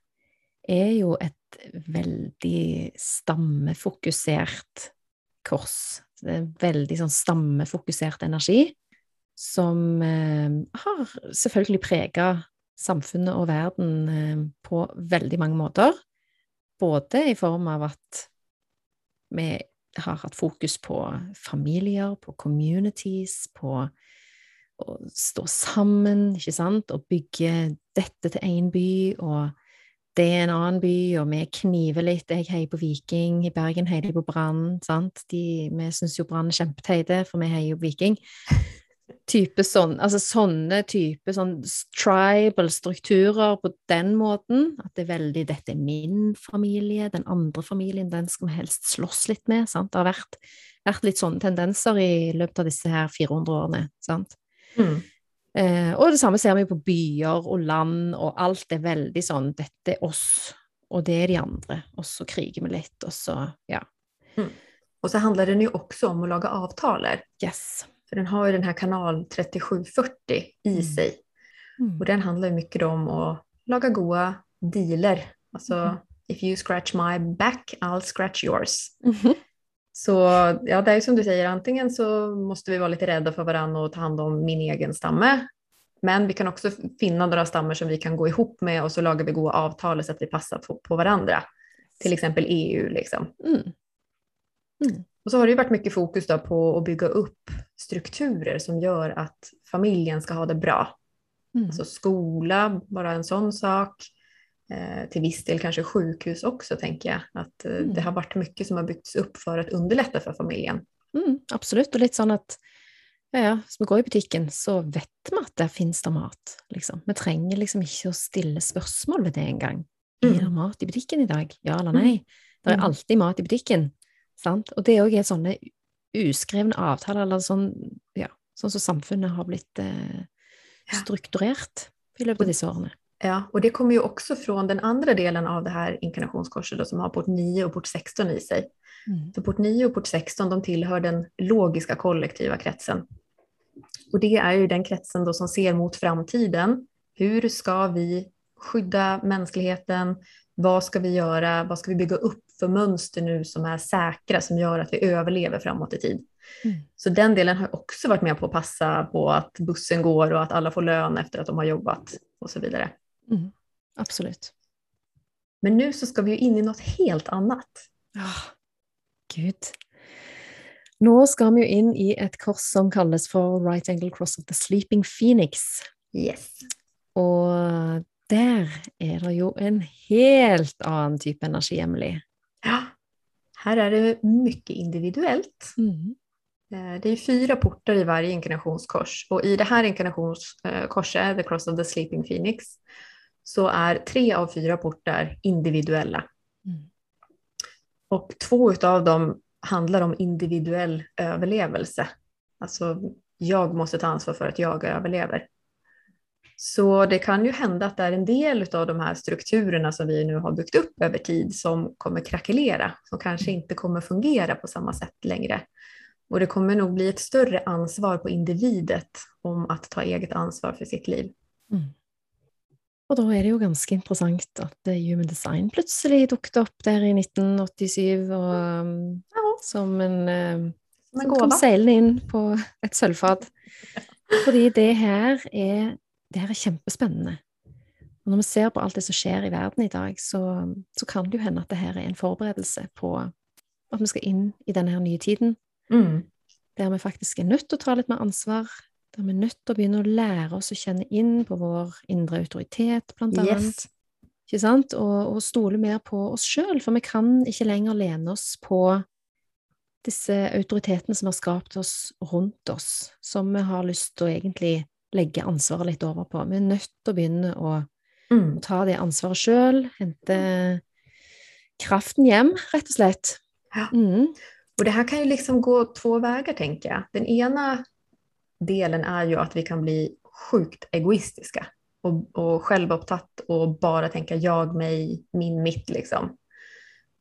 er 0.69 0.93
jo 0.95 1.17
et 1.21 1.59
veldig 1.73 2.93
stammefokusert 2.99 4.93
kors. 5.47 6.03
Det 6.23 6.37
er 6.39 6.47
veldig 6.63 7.01
sånn 7.03 7.13
stammefokusert 7.13 8.23
energi 8.27 8.71
som 9.39 10.03
eh, 10.05 10.51
har 10.85 11.15
selvfølgelig 11.35 11.83
prega 11.83 12.29
samfunnet 12.79 13.35
og 13.37 13.49
verden 13.51 13.93
eh, 14.09 14.45
på 14.65 14.87
veldig 14.97 15.39
mange 15.41 15.59
måter. 15.59 15.97
Både 16.81 17.29
i 17.31 17.37
form 17.39 17.69
av 17.71 17.87
at 17.93 18.25
vi 19.33 19.49
har 20.03 20.21
hatt 20.23 20.37
fokus 20.37 20.79
på 20.81 20.99
familier, 21.37 22.17
på 22.21 22.35
communities, 22.41 23.47
på 23.55 23.83
å 24.83 24.97
stå 25.15 25.45
sammen, 25.47 26.33
ikke 26.37 26.55
sant, 26.55 26.93
og 26.95 27.07
bygge 27.11 27.77
dette 27.97 28.33
til 28.33 28.47
én 28.49 28.71
by, 28.73 28.89
og 29.21 29.53
det 30.17 30.27
er 30.29 30.43
en 30.45 30.53
annen 30.53 30.81
by, 30.83 30.97
og 31.23 31.31
vi 31.31 31.41
kniver 31.61 32.05
litt. 32.05 32.29
Jeg 32.29 32.49
heier 32.51 32.69
på 32.69 32.81
Viking, 32.81 33.41
i 33.47 33.53
Bergen 33.55 33.89
heier 33.89 34.05
de 34.05 34.13
på 34.17 34.25
Brann, 34.27 34.81
sant. 34.85 35.25
De, 35.33 35.71
vi 35.73 35.89
syns 35.95 36.19
jo 36.19 36.27
Brann 36.29 36.51
er 36.53 36.59
kjempeteite, 36.59 37.23
for 37.29 37.41
vi 37.41 37.49
heier 37.53 37.71
jo 37.73 37.81
Viking. 37.81 38.19
Type 39.29 39.65
sånn, 39.67 39.97
altså 40.01 40.19
sånne 40.23 40.81
type 40.89 41.33
sånn 41.35 41.57
tribal 41.99 42.71
strukturer 42.73 43.57
på 43.61 43.73
den 43.91 44.15
måten, 44.17 44.73
at 44.83 44.93
det 44.97 45.05
er 45.05 45.11
veldig 45.11 45.45
'dette 45.49 45.75
er 45.75 45.79
min 45.79 46.35
familie', 46.39 47.11
den 47.13 47.27
andre 47.27 47.63
familien, 47.63 48.11
den 48.11 48.29
skal 48.29 48.49
vi 48.49 48.55
helst 48.55 48.89
slåss 48.95 49.29
litt 49.29 49.43
med, 49.49 49.69
sant. 49.69 49.93
Det 49.93 50.01
har 50.01 50.11
vært, 50.11 50.39
vært 50.87 51.05
litt 51.05 51.21
sånne 51.21 51.43
tendenser 51.43 51.99
i 51.99 52.33
løpet 52.33 52.63
av 52.63 52.71
disse 52.71 52.89
her 52.89 53.09
400 53.13 53.59
årene, 53.59 53.83
sant. 54.01 54.37
Mm. 54.79 55.03
Eh, 55.59 55.93
og 55.99 56.15
det 56.15 56.21
samme 56.23 56.39
ser 56.41 56.57
vi 56.57 56.65
på 56.65 56.81
byer 56.81 57.45
og 57.45 57.61
land, 57.61 58.15
og 58.15 58.39
alt 58.41 58.73
er 58.73 58.87
veldig 58.87 59.23
sånn 59.23 59.53
'dette 59.53 59.99
er 59.99 60.03
oss', 60.03 60.55
og 60.91 61.05
det 61.05 61.23
er 61.23 61.27
de 61.27 61.43
andre, 61.43 61.83
og 61.99 62.05
så 62.05 62.25
kriger 62.25 62.63
vi 62.63 62.79
litt, 62.79 62.99
og 63.05 63.13
så 63.13 63.53
ja. 63.69 63.83
Och 65.03 65.11
så 65.11 65.19
handlar 65.19 65.47
den 65.47 65.61
ju 65.61 65.69
också 65.69 66.09
om 66.09 66.23
att 66.23 66.29
laga 66.29 66.49
avtaler. 66.49 67.25
Yes. 67.45 67.87
För 68.13 68.17
den 68.17 68.27
har 68.27 68.47
ju 68.47 68.53
den 68.53 68.63
här 68.63 68.73
kanal 68.73 69.25
3740 69.25 70.13
i 70.65 70.69
Mm. 70.69 70.83
sig. 70.83 71.15
Mm. 71.79 71.99
Och 72.01 72.05
den 72.07 72.21
handlar 72.23 72.49
ju 72.49 72.55
mycket 72.55 72.83
om 72.83 73.09
att 73.09 73.47
laga 73.67 73.89
goda 73.89 74.35
dealer. 74.61 75.25
Alltså, 75.53 75.75
Mm. 75.75 75.97
if 76.27 76.43
you 76.43 76.57
scratch 76.57 76.95
my 76.95 77.19
back, 77.19 77.75
I'll 77.81 78.01
scratch 78.01 78.45
yours. 78.45 78.89
Mhm. 79.05 79.35
Så 79.93 80.13
ja, 80.63 80.83
det 80.83 80.91
är 80.91 80.95
ju 80.95 81.01
som 81.01 81.17
du 81.17 81.25
säger, 81.25 81.47
antingen 81.47 81.91
så 81.91 82.35
måste 82.37 82.71
vi 82.71 82.79
vara 82.79 82.89
lite 82.89 83.07
rädda 83.07 83.33
för 83.33 83.45
varandra 83.45 83.81
och 83.81 83.93
ta 83.93 84.01
hand 84.01 84.21
om 84.21 84.45
min 84.45 84.61
egen 84.61 84.95
stamme. 84.95 85.47
Men 86.03 86.27
vi 86.27 86.33
kan 86.33 86.49
också 86.49 86.71
finna 87.01 87.27
några 87.27 87.47
stammar 87.47 87.75
som 87.75 87.89
vi 87.89 87.97
kan 87.99 88.17
gå 88.17 88.29
ihop 88.29 88.61
med 88.61 88.83
och 88.85 88.93
så 88.93 89.01
lagar 89.01 89.25
vi 89.27 89.33
goda 89.33 89.53
avtal 89.53 90.05
så 90.05 90.13
att 90.13 90.23
vi 90.23 90.27
passar 90.27 90.59
på, 90.59 90.75
på 90.75 90.97
varandra. 90.97 91.45
Till 92.01 92.13
exempel 92.13 92.45
EU 92.49 92.89
liksom. 92.89 93.27
Mm. 93.45 93.73
Och 95.25 95.31
så 95.31 95.39
har 95.39 95.47
det 95.47 95.55
varit 95.55 95.71
mycket 95.71 95.93
fokus 95.93 96.27
då 96.27 96.39
på 96.39 96.79
att 96.79 96.85
bygga 96.85 97.07
upp 97.07 97.51
strukturer 97.77 98.59
som 98.59 98.81
gör 98.81 99.11
att 99.11 99.51
familjen 99.71 100.23
ska 100.23 100.35
ha 100.35 100.47
det 100.47 100.55
bra. 100.55 100.99
Mm. 101.55 101.67
Alltså 101.67 101.85
skola, 101.85 102.81
bara 102.89 103.13
en 103.13 103.25
sån 103.25 103.53
sak. 103.53 103.95
Eh, 104.73 105.09
till 105.11 105.23
viss 105.23 105.45
del 105.45 105.59
kanske 105.61 105.83
sjukhus 105.83 106.43
också 106.45 106.77
tänker 106.77 107.09
jag. 107.09 107.21
Att 107.43 107.65
eh, 107.65 107.73
Mm. 107.77 107.95
det 107.95 108.01
har 108.01 108.13
varit 108.13 108.35
mycket 108.35 108.67
som 108.67 108.77
har 108.77 108.85
byggts 108.85 109.17
upp 109.17 109.37
för 109.37 109.59
att 109.59 109.69
underlätta 109.69 110.21
för 110.21 110.33
familjen. 110.33 110.81
Mm, 111.17 111.39
absolutt. 111.53 111.95
Og 111.95 112.01
litt 112.01 112.15
sånn 112.15 112.31
at 112.31 112.57
ja, 113.33 113.39
ja, 113.41 113.59
vi 113.79 113.85
går 113.85 113.99
i 113.99 114.03
butikken, 114.03 114.51
så 114.51 114.81
vet 114.81 115.31
vi 115.31 115.37
at 115.41 115.53
der 115.57 115.69
finnes 115.69 116.03
det 116.03 116.11
mat. 116.11 116.57
Liksom. 116.75 117.01
Vi 117.07 117.15
trenger 117.15 117.57
liksom 117.57 117.83
ikke 117.83 118.09
å 118.09 118.17
stille 118.17 118.61
spørsmål 118.61 119.25
ved 119.25 119.33
det 119.35 119.45
engang. 119.49 119.85
Er 120.25 120.29
Mm. 120.29 120.39
det 120.39 120.51
mat 120.51 120.83
i 120.83 120.87
butikken 120.87 121.21
i 121.21 121.27
dag? 121.27 121.53
Ja 121.63 121.79
eller 121.81 121.93
nei? 121.93 122.25
Det 122.65 122.73
er 122.73 122.77
Mm. 122.77 122.85
alltid 122.85 123.19
mat 123.19 123.41
i 123.41 123.43
butikken. 123.43 123.91
Sant? 124.43 124.73
Og 124.77 124.85
det 124.85 124.99
òg 125.03 125.15
er 125.15 125.27
sånne 125.27 125.57
uskrevne 126.17 126.77
avtaler, 126.77 127.23
eller 127.23 127.41
sånn, 127.41 127.71
ja, 128.19 128.29
sånn 128.59 128.73
som 128.75 128.83
samfunnet 128.83 129.37
har 129.37 129.49
blitt 129.49 129.79
eh, 129.79 130.27
Ja. 130.91 130.99
strukturert 130.99 131.89
i 132.19 132.25
løpet 132.25 132.41
av 132.41 132.47
disse 132.51 132.67
årene. 132.67 132.91
Ja, 133.23 133.43
och 133.53 133.61
det 133.61 133.71
kommer 133.71 133.93
ju 133.95 134.01
också 134.01 134.37
från 134.37 134.67
den 134.67 134.81
andra 134.81 135.15
delen 135.15 135.47
av 135.47 135.65
det 135.65 135.71
här 135.71 135.99
inkarnationskorset 136.05 136.79
då, 136.79 136.85
som 136.85 136.99
har 137.01 137.09
port 137.09 137.27
9 137.27 137.65
och 137.65 137.73
port 137.73 137.87
16 137.87 138.31
i 138.31 138.41
sig. 138.41 138.69
Mm. 139.07 139.33
Så 139.35 139.43
port 139.43 139.59
9 139.59 139.87
och 139.87 139.95
port 139.95 140.07
16 140.07 140.51
de 140.51 140.63
tillhör 140.63 141.01
den 141.01 141.27
logiska 141.39 141.95
kollektiva 141.97 142.57
kretsen. 142.57 143.07
Och 144.13 144.21
det 144.21 144.37
är 144.37 144.53
ju 144.53 144.67
den 144.67 144.85
kretsen 144.85 145.25
då 145.25 145.33
som 145.33 145.49
ser 145.49 145.75
mot 145.75 145.97
framtiden. 145.97 146.87
Hur 147.15 147.49
ska 147.49 147.87
vi 147.87 148.29
skydda 148.59 149.21
mänskligheten? 149.23 150.17
Vad 150.55 150.85
ska 150.85 150.99
vi 150.99 151.15
göra? 151.15 151.65
Vad 151.65 151.79
ska 151.79 151.91
vi 151.91 151.97
bygga 151.97 152.17
upp 152.17 152.45
för 152.63 152.69
mönster 152.69 153.23
nu 153.23 153.45
som 153.45 153.65
är 153.65 153.79
säkra, 153.79 154.41
som 154.41 154.59
gör 154.59 154.79
att 154.79 154.93
vi 154.93 155.05
överlever 155.05 155.59
framåt 155.59 155.95
i 155.95 155.99
tid? 155.99 156.27
Mm. 156.65 156.77
Så 156.97 157.11
den 157.11 157.35
delen 157.35 157.57
har 157.57 157.75
också 157.75 158.09
varit 158.09 158.23
med 158.23 158.39
på 158.39 158.47
att 158.47 158.53
passa 158.53 159.05
på 159.05 159.31
att 159.31 159.59
bussen 159.59 160.03
går 160.03 160.33
och 160.33 160.43
att 160.43 160.53
alla 160.53 160.71
får 160.71 160.83
lön 160.83 161.19
efter 161.19 161.39
att 161.39 161.47
de 161.47 161.57
har 161.57 161.65
jobbat 161.65 162.15
och 162.39 162.51
så 162.51 162.61
vidare. 162.61 162.91
Mm. 163.31 163.51
Absolutt. 163.97 164.53
Men 165.63 165.77
nu 165.77 165.93
så 165.93 166.07
ska 166.07 166.23
vi 166.23 166.31
ju 166.31 166.39
in 166.39 166.59
i 166.59 166.63
något 166.63 166.81
helt 166.81 167.29
annat. 167.29 167.69
Ah, 168.19 168.51
Gud. 169.35 169.57
Nå 171.01 171.27
skal 171.27 171.55
vi 171.55 171.65
jo 171.65 171.67
inn 171.67 171.95
i 171.99 172.13
et 172.15 172.39
kors 172.39 172.63
som 172.63 172.91
kalles 172.91 173.27
for 173.29 173.59
Right 173.71 173.89
Angle 173.89 174.11
Cross 174.11 174.39
of 174.39 174.45
the 174.45 174.55
Sleeping 174.55 175.03
Phoenix. 175.03 175.83
Yes. 176.15 176.51
Og 177.19 178.05
der 178.31 178.71
er 179.01 179.19
det 179.19 179.33
jo 179.35 179.51
en 179.59 179.81
helt 180.09 180.77
annen 180.79 181.19
type 181.19 181.47
energi, 181.47 181.81
Emily. 181.83 182.21
Ja. 182.65 182.83
Här 183.57 183.77
är 183.77 183.91
det 183.91 184.23
mycket 184.23 184.77
individuellt. 184.77 185.75
Mm. 185.79 186.15
Eh, 186.75 187.01
Det 187.01 187.09
är 187.09 187.17
fyra 187.17 187.57
portar 187.57 187.95
i 187.95 188.05
varje 188.05 188.31
inkarnationskors 188.31 189.27
och 189.31 189.45
i 189.45 189.57
det 189.57 189.65
här 189.65 189.85
inkarnationskorset, 189.85 191.37
The 191.37 191.43
Cross 191.43 191.67
of 191.67 191.77
the 191.77 191.85
Sleeping 191.85 192.25
Phoenix, 192.25 192.65
så 193.43 193.69
är 193.69 193.97
tre 193.97 194.33
av 194.33 194.47
fyra 194.47 194.77
portar 194.77 195.39
individuella. 195.43 196.25
Mm. 196.67 196.91
Och 198.09 198.35
två 198.49 198.73
av 198.83 199.05
dem 199.05 199.41
handlar 199.61 200.03
om 200.03 200.15
individuell 200.19 201.05
överlevelse. 201.17 202.09
Alltså, 202.59 203.01
jag 203.39 203.75
måste 203.75 203.99
ta 203.99 204.07
ansvar 204.07 204.35
för 204.35 204.47
att 204.47 204.59
jag 204.59 204.85
överlever. 204.85 205.49
Så 206.65 207.07
det 207.07 207.19
kan 207.19 207.45
ju 207.45 207.53
hända 207.53 207.87
att 207.87 207.97
det 207.97 208.03
är 208.03 208.13
en 208.13 208.25
del 208.25 208.67
av 208.73 208.87
de 208.87 209.01
här 209.01 209.15
strukturerna 209.15 209.93
som 209.93 210.07
vi 210.07 210.25
nu 210.25 210.37
har 210.37 210.53
byggt 210.53 210.75
upp 210.75 211.03
över 211.03 211.19
tid 211.19 211.55
som 211.55 211.95
kommer 211.99 212.25
krackelera, 212.25 212.93
som 213.05 213.19
kanske 213.19 213.51
inte 213.51 213.75
kommer 213.75 214.01
fungera 214.01 214.55
på 214.55 214.67
samma 214.67 214.93
sätt 214.93 215.25
längre. 215.25 215.61
Och 216.31 216.41
det 216.41 216.47
kommer 216.47 216.77
nog 216.77 216.95
bli 216.95 217.09
ett 217.09 217.19
större 217.19 217.63
ansvar 217.67 218.19
på 218.19 218.29
individet 218.29 219.19
om 219.43 219.71
att 219.71 219.91
ta 219.91 220.03
eget 220.03 220.33
ansvar 220.33 220.73
för 220.73 220.85
sitt 220.85 221.09
liv. 221.09 221.33
Mm. 221.73 221.83
Og 223.11 223.19
da 223.19 223.27
er 223.35 223.43
det 223.43 223.51
jo 223.51 223.59
ganske 223.59 223.99
interessant 223.99 224.63
at 224.63 224.89
eh, 224.89 225.03
Human 225.03 225.27
Design 225.27 225.67
plutselig 225.75 226.29
dukket 226.31 226.63
opp 226.63 226.87
der 226.87 227.03
i 227.03 227.11
1987, 227.19 228.31
og, 228.31 228.55
um, 228.87 229.51
som 229.67 229.99
en 230.01 230.17
eh, 230.29 230.63
Som 231.11 231.21
en 231.21 231.27
som 231.27 231.35
kom 231.35 231.49
gåva. 231.49 231.59
seilende 231.59 231.99
inn 231.99 232.15
på 232.31 232.47
et 232.87 232.95
sølvfat. 232.95 233.51
Fordi 234.47 234.69
det 234.71 234.89
her 234.97 235.43
er, 235.53 235.97
det 236.33 236.43
her 236.43 236.53
er 236.53 236.59
kjempespennende. 236.59 237.37
Og 238.23 238.31
når 238.31 238.43
vi 238.43 238.47
ser 238.47 238.71
på 238.71 238.81
alt 238.81 238.95
det 238.95 239.03
som 239.07 239.17
skjer 239.17 239.49
i 239.49 239.53
verden 239.53 239.85
i 239.85 239.91
dag, 239.91 240.15
så, 240.21 240.41
så 240.99 241.07
kan 241.11 241.27
det 241.27 241.41
jo 241.41 241.45
hende 241.45 241.65
at 241.65 241.71
det 241.73 241.81
her 241.81 241.97
er 241.97 242.07
en 242.07 242.19
forberedelse 242.19 242.87
på 242.99 243.17
at 243.93 244.01
vi 244.01 244.09
skal 244.09 244.25
inn 244.25 244.45
i 244.67 244.75
denne 244.75 244.95
her 244.95 245.03
nye 245.03 245.21
tiden, 245.21 245.57
Mm. 245.91 246.23
der 246.79 246.91
vi 246.91 246.99
faktisk 246.99 247.39
er 247.39 247.45
nødt 247.45 247.69
til 247.69 247.77
å 247.77 247.83
ta 247.83 247.95
litt 247.95 248.09
mer 248.09 248.23
ansvar, 248.23 248.69
der 249.13 249.27
vi 249.27 249.31
er 249.35 249.41
nødt 249.43 249.59
til 249.61 249.75
å 249.75 249.77
begynne 249.77 250.01
å 250.01 250.09
lære 250.09 250.57
oss 250.57 250.73
å 250.73 250.79
kjenne 250.79 251.05
inn 251.11 251.45
på 251.45 251.59
vår 251.61 251.99
indre 252.09 252.39
autoritet, 252.41 253.13
blant 253.19 253.37
annet. 253.39 253.67
Yes. 253.67 253.89
Ikke 254.47 254.61
sant? 254.63 254.95
Og, 254.95 255.35
og 255.35 255.43
stole 255.45 255.77
mer 255.77 255.99
på 255.99 256.31
oss 256.33 256.47
sjøl, 256.49 256.81
for 256.81 256.97
vi 256.97 257.03
kan 257.05 257.43
ikke 257.45 257.69
lenger 257.69 257.99
lene 257.99 258.33
oss 258.33 258.57
på 258.63 259.03
disse 260.07 260.35
autoritetene 260.57 261.15
som 261.15 261.29
har 261.29 261.37
skapt 261.37 261.77
oss 261.77 262.13
rundt 262.33 262.73
oss, 262.73 263.13
som 263.21 263.53
vi 263.55 263.63
har 263.69 263.85
lyst 263.87 264.17
til 264.17 264.27
å 264.27 264.33
egentlig 264.33 264.75
legge 265.13 265.43
ansvaret 265.45 265.87
litt 265.87 266.03
over 266.03 266.25
på. 266.25 266.45
Vi 266.49 266.57
er 266.57 266.61
nødt 266.61 266.89
til 267.05 267.13
å 267.13 267.17
begynne 267.17 267.55
å, 267.57 267.87
Mm. 268.33 268.57
å 268.57 268.61
ta 268.63 268.85
det 268.85 268.97
ansvaret 268.97 269.37
sjøl, 269.37 269.91
hente 269.99 270.81
kraften 271.83 272.25
hjem, 272.27 272.55
rett 272.73 272.89
og 272.89 272.95
slett. 272.95 273.39
Ja. 273.75 273.89
Mm. 273.93 274.35
Och 274.79 274.85
det 274.85 274.91
här 274.91 275.09
kan 275.09 275.19
ju 275.19 275.25
liksom 275.25 275.61
gå 275.61 275.85
två 275.85 276.19
vägar 276.19 276.53
tänker 276.53 276.89
jag. 276.89 277.03
Den 277.13 277.27
ena 277.27 277.85
delen 278.61 279.05
är 279.05 279.25
ju 279.25 279.37
att 279.37 279.57
vi 279.57 279.63
kan 279.63 279.83
bli 279.83 280.17
sjukt 280.51 280.89
egoistiska 280.93 281.67
och, 282.03 282.39
och 282.39 282.63
självupptatt 282.63 283.41
och 283.49 283.79
bara 283.79 284.09
tänka 284.09 284.37
jag, 284.37 284.75
mig, 284.77 285.25
min, 285.33 285.63
mitt 285.63 285.91
liksom. 285.91 286.37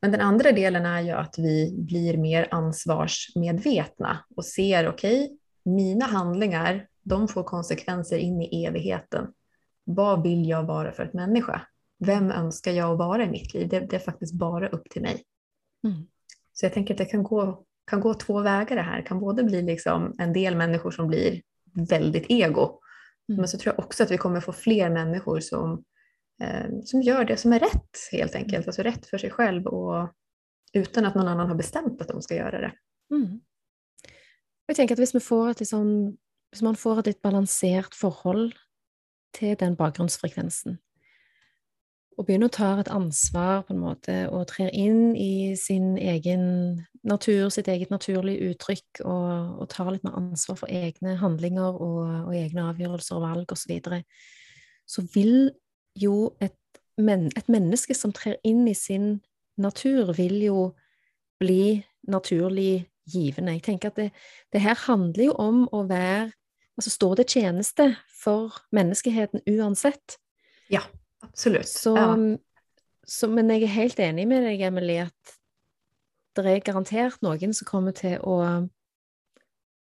Men 0.02 0.12
den 0.12 0.22
andra 0.22 0.52
delen 0.52 0.86
är 0.86 1.02
ju 1.02 1.12
att 1.12 1.36
vi 1.38 1.76
blir 1.78 2.18
mer 2.18 2.48
ansvarsmedvetna 2.52 4.26
och 4.36 4.46
ser 4.46 4.90
okej, 4.90 5.38
mina 5.66 6.06
handlingar, 6.06 6.88
de 7.12 7.28
får 7.28 7.44
konsekvenser 7.44 8.18
in 8.18 8.42
i 8.42 8.66
evigheten. 8.66 9.34
Vad 9.84 10.24
vill 10.24 10.50
jag 10.50 10.64
vara 10.64 10.92
för 10.92 11.04
ett 11.04 11.14
människa? 11.14 11.62
Vem 12.00 12.32
önskar 12.32 12.72
jag 12.72 12.98
vara 12.98 13.24
i 13.24 13.30
mitt 13.30 13.54
liv? 13.54 13.70
Det, 13.70 13.80
det 13.80 13.96
är 13.96 14.00
faktiskt 14.00 14.34
bara 14.34 14.70
upp 14.70 14.90
till 14.90 15.02
mig. 15.02 15.24
Mm. 15.88 16.08
Så 16.54 16.66
jag 16.66 16.74
tänker 16.74 16.94
att 16.94 16.98
det 16.98 17.06
kan 17.06 17.24
gå, 17.24 17.66
kan 17.92 18.02
gå 18.02 18.14
två 18.14 18.42
vägar 18.42 18.76
det 18.76 18.82
här. 18.82 18.98
Det 18.98 19.08
kan 19.08 19.20
både 19.20 19.44
bli 19.44 19.62
liksom 19.62 20.16
en 20.18 20.34
del 20.34 20.56
människor 20.56 20.92
som 20.92 21.08
blir 21.08 21.42
väldigt 21.90 22.26
ego. 22.30 22.80
Mm. 23.30 23.40
Men 23.42 23.48
så 23.48 23.58
tror 23.58 23.76
jag 23.76 23.86
också 23.86 24.04
att 24.04 24.12
vi 24.12 24.18
kommer 24.18 24.42
få 24.42 24.54
fler 24.54 24.90
människor 24.90 25.40
som, 25.40 25.84
eh, 26.42 26.70
som 26.84 27.02
gör 27.02 27.26
det 27.26 27.38
som 27.38 27.54
är 27.54 27.60
rätt 27.60 27.98
helt 28.12 28.36
enkelt. 28.36 28.68
Alltså 28.68 28.82
rätt 28.82 29.06
för 29.06 29.18
sig 29.18 29.30
själv 29.32 29.68
och 29.68 30.10
utan 30.74 31.06
att 31.06 31.16
någon 31.16 31.28
annan 31.28 31.48
har 31.48 31.56
bestämt 31.56 32.02
att 32.02 32.08
de 32.08 32.22
ska 32.22 32.36
göra 32.36 32.62
det. 32.62 32.74
Mm. 33.16 33.42
Jeg 34.72 34.76
tenker 34.76 34.96
at 34.96 35.00
hvis, 35.00 35.16
vi 35.16 35.20
får 35.20 35.50
et 35.52 35.60
litt 35.60 35.70
sånn, 35.70 36.18
hvis 36.52 36.64
man 36.66 36.76
får 36.76 37.02
et 37.02 37.12
litt 37.12 37.22
balansert 37.24 37.96
forhold 37.96 38.52
til 39.36 39.56
den 39.60 39.78
bakgrunnsfrekvensen, 39.80 40.80
og 42.20 42.28
begynner 42.28 42.52
å 42.52 42.54
ta 42.54 42.70
et 42.78 42.92
ansvar 42.92 43.64
på 43.66 43.74
en 43.74 43.82
måte, 43.82 44.16
og 44.30 44.50
trer 44.52 44.70
inn 44.78 45.16
i 45.16 45.56
sin 45.58 45.96
egen 45.98 46.44
natur, 47.08 47.48
sitt 47.50 47.70
eget 47.72 47.90
naturlige 47.90 48.52
uttrykk, 48.52 49.02
og, 49.06 49.56
og 49.64 49.70
tar 49.72 49.94
litt 49.96 50.04
mer 50.06 50.20
ansvar 50.20 50.60
for 50.60 50.70
egne 50.70 51.16
handlinger 51.22 51.80
og, 51.82 52.28
og 52.28 52.36
egne 52.38 52.68
avgjørelser 52.74 53.18
og 53.18 53.26
valg 53.26 53.56
osv., 53.56 53.64
så, 53.64 53.72
videre, 53.72 54.02
så 54.86 55.06
vil 55.16 55.50
jo 55.98 56.34
et, 56.44 56.58
men, 57.00 57.30
et 57.40 57.50
menneske 57.50 57.96
som 57.98 58.14
trer 58.14 58.38
inn 58.48 58.68
i 58.70 58.76
sin 58.78 59.16
natur, 59.62 60.12
vil 60.18 60.38
jo 60.44 60.68
bli 61.42 61.80
naturlig 62.12 62.86
givende. 63.10 63.56
Jeg 63.58 63.66
tenker 63.66 63.90
at 63.90 63.98
det, 63.98 64.12
det 64.54 64.62
her 64.62 64.78
handler 64.86 65.32
jo 65.32 65.36
om 65.42 65.64
å 65.74 65.86
være 65.90 66.30
Altså 66.82 66.90
stå 66.96 67.12
til 67.20 67.28
tjeneste 67.30 67.86
for 68.10 68.56
menneskeheten 68.74 69.44
uansett. 69.54 70.18
Absolut. 71.22 71.68
Så, 71.70 71.92
Ja. 71.96 72.16
så, 73.06 73.28
men 73.30 73.50
jeg 73.54 73.64
er 73.68 73.68
helt 73.76 74.00
enig 74.02 74.24
med 74.28 74.42
deg, 74.44 74.62
Emilie, 74.66 75.04
at 75.06 75.36
det 76.36 76.46
er 76.50 76.64
garantert 76.66 77.20
noen 77.22 77.54
som 77.54 77.68
kommer 77.70 77.94
til 77.94 78.18
å 78.26 78.40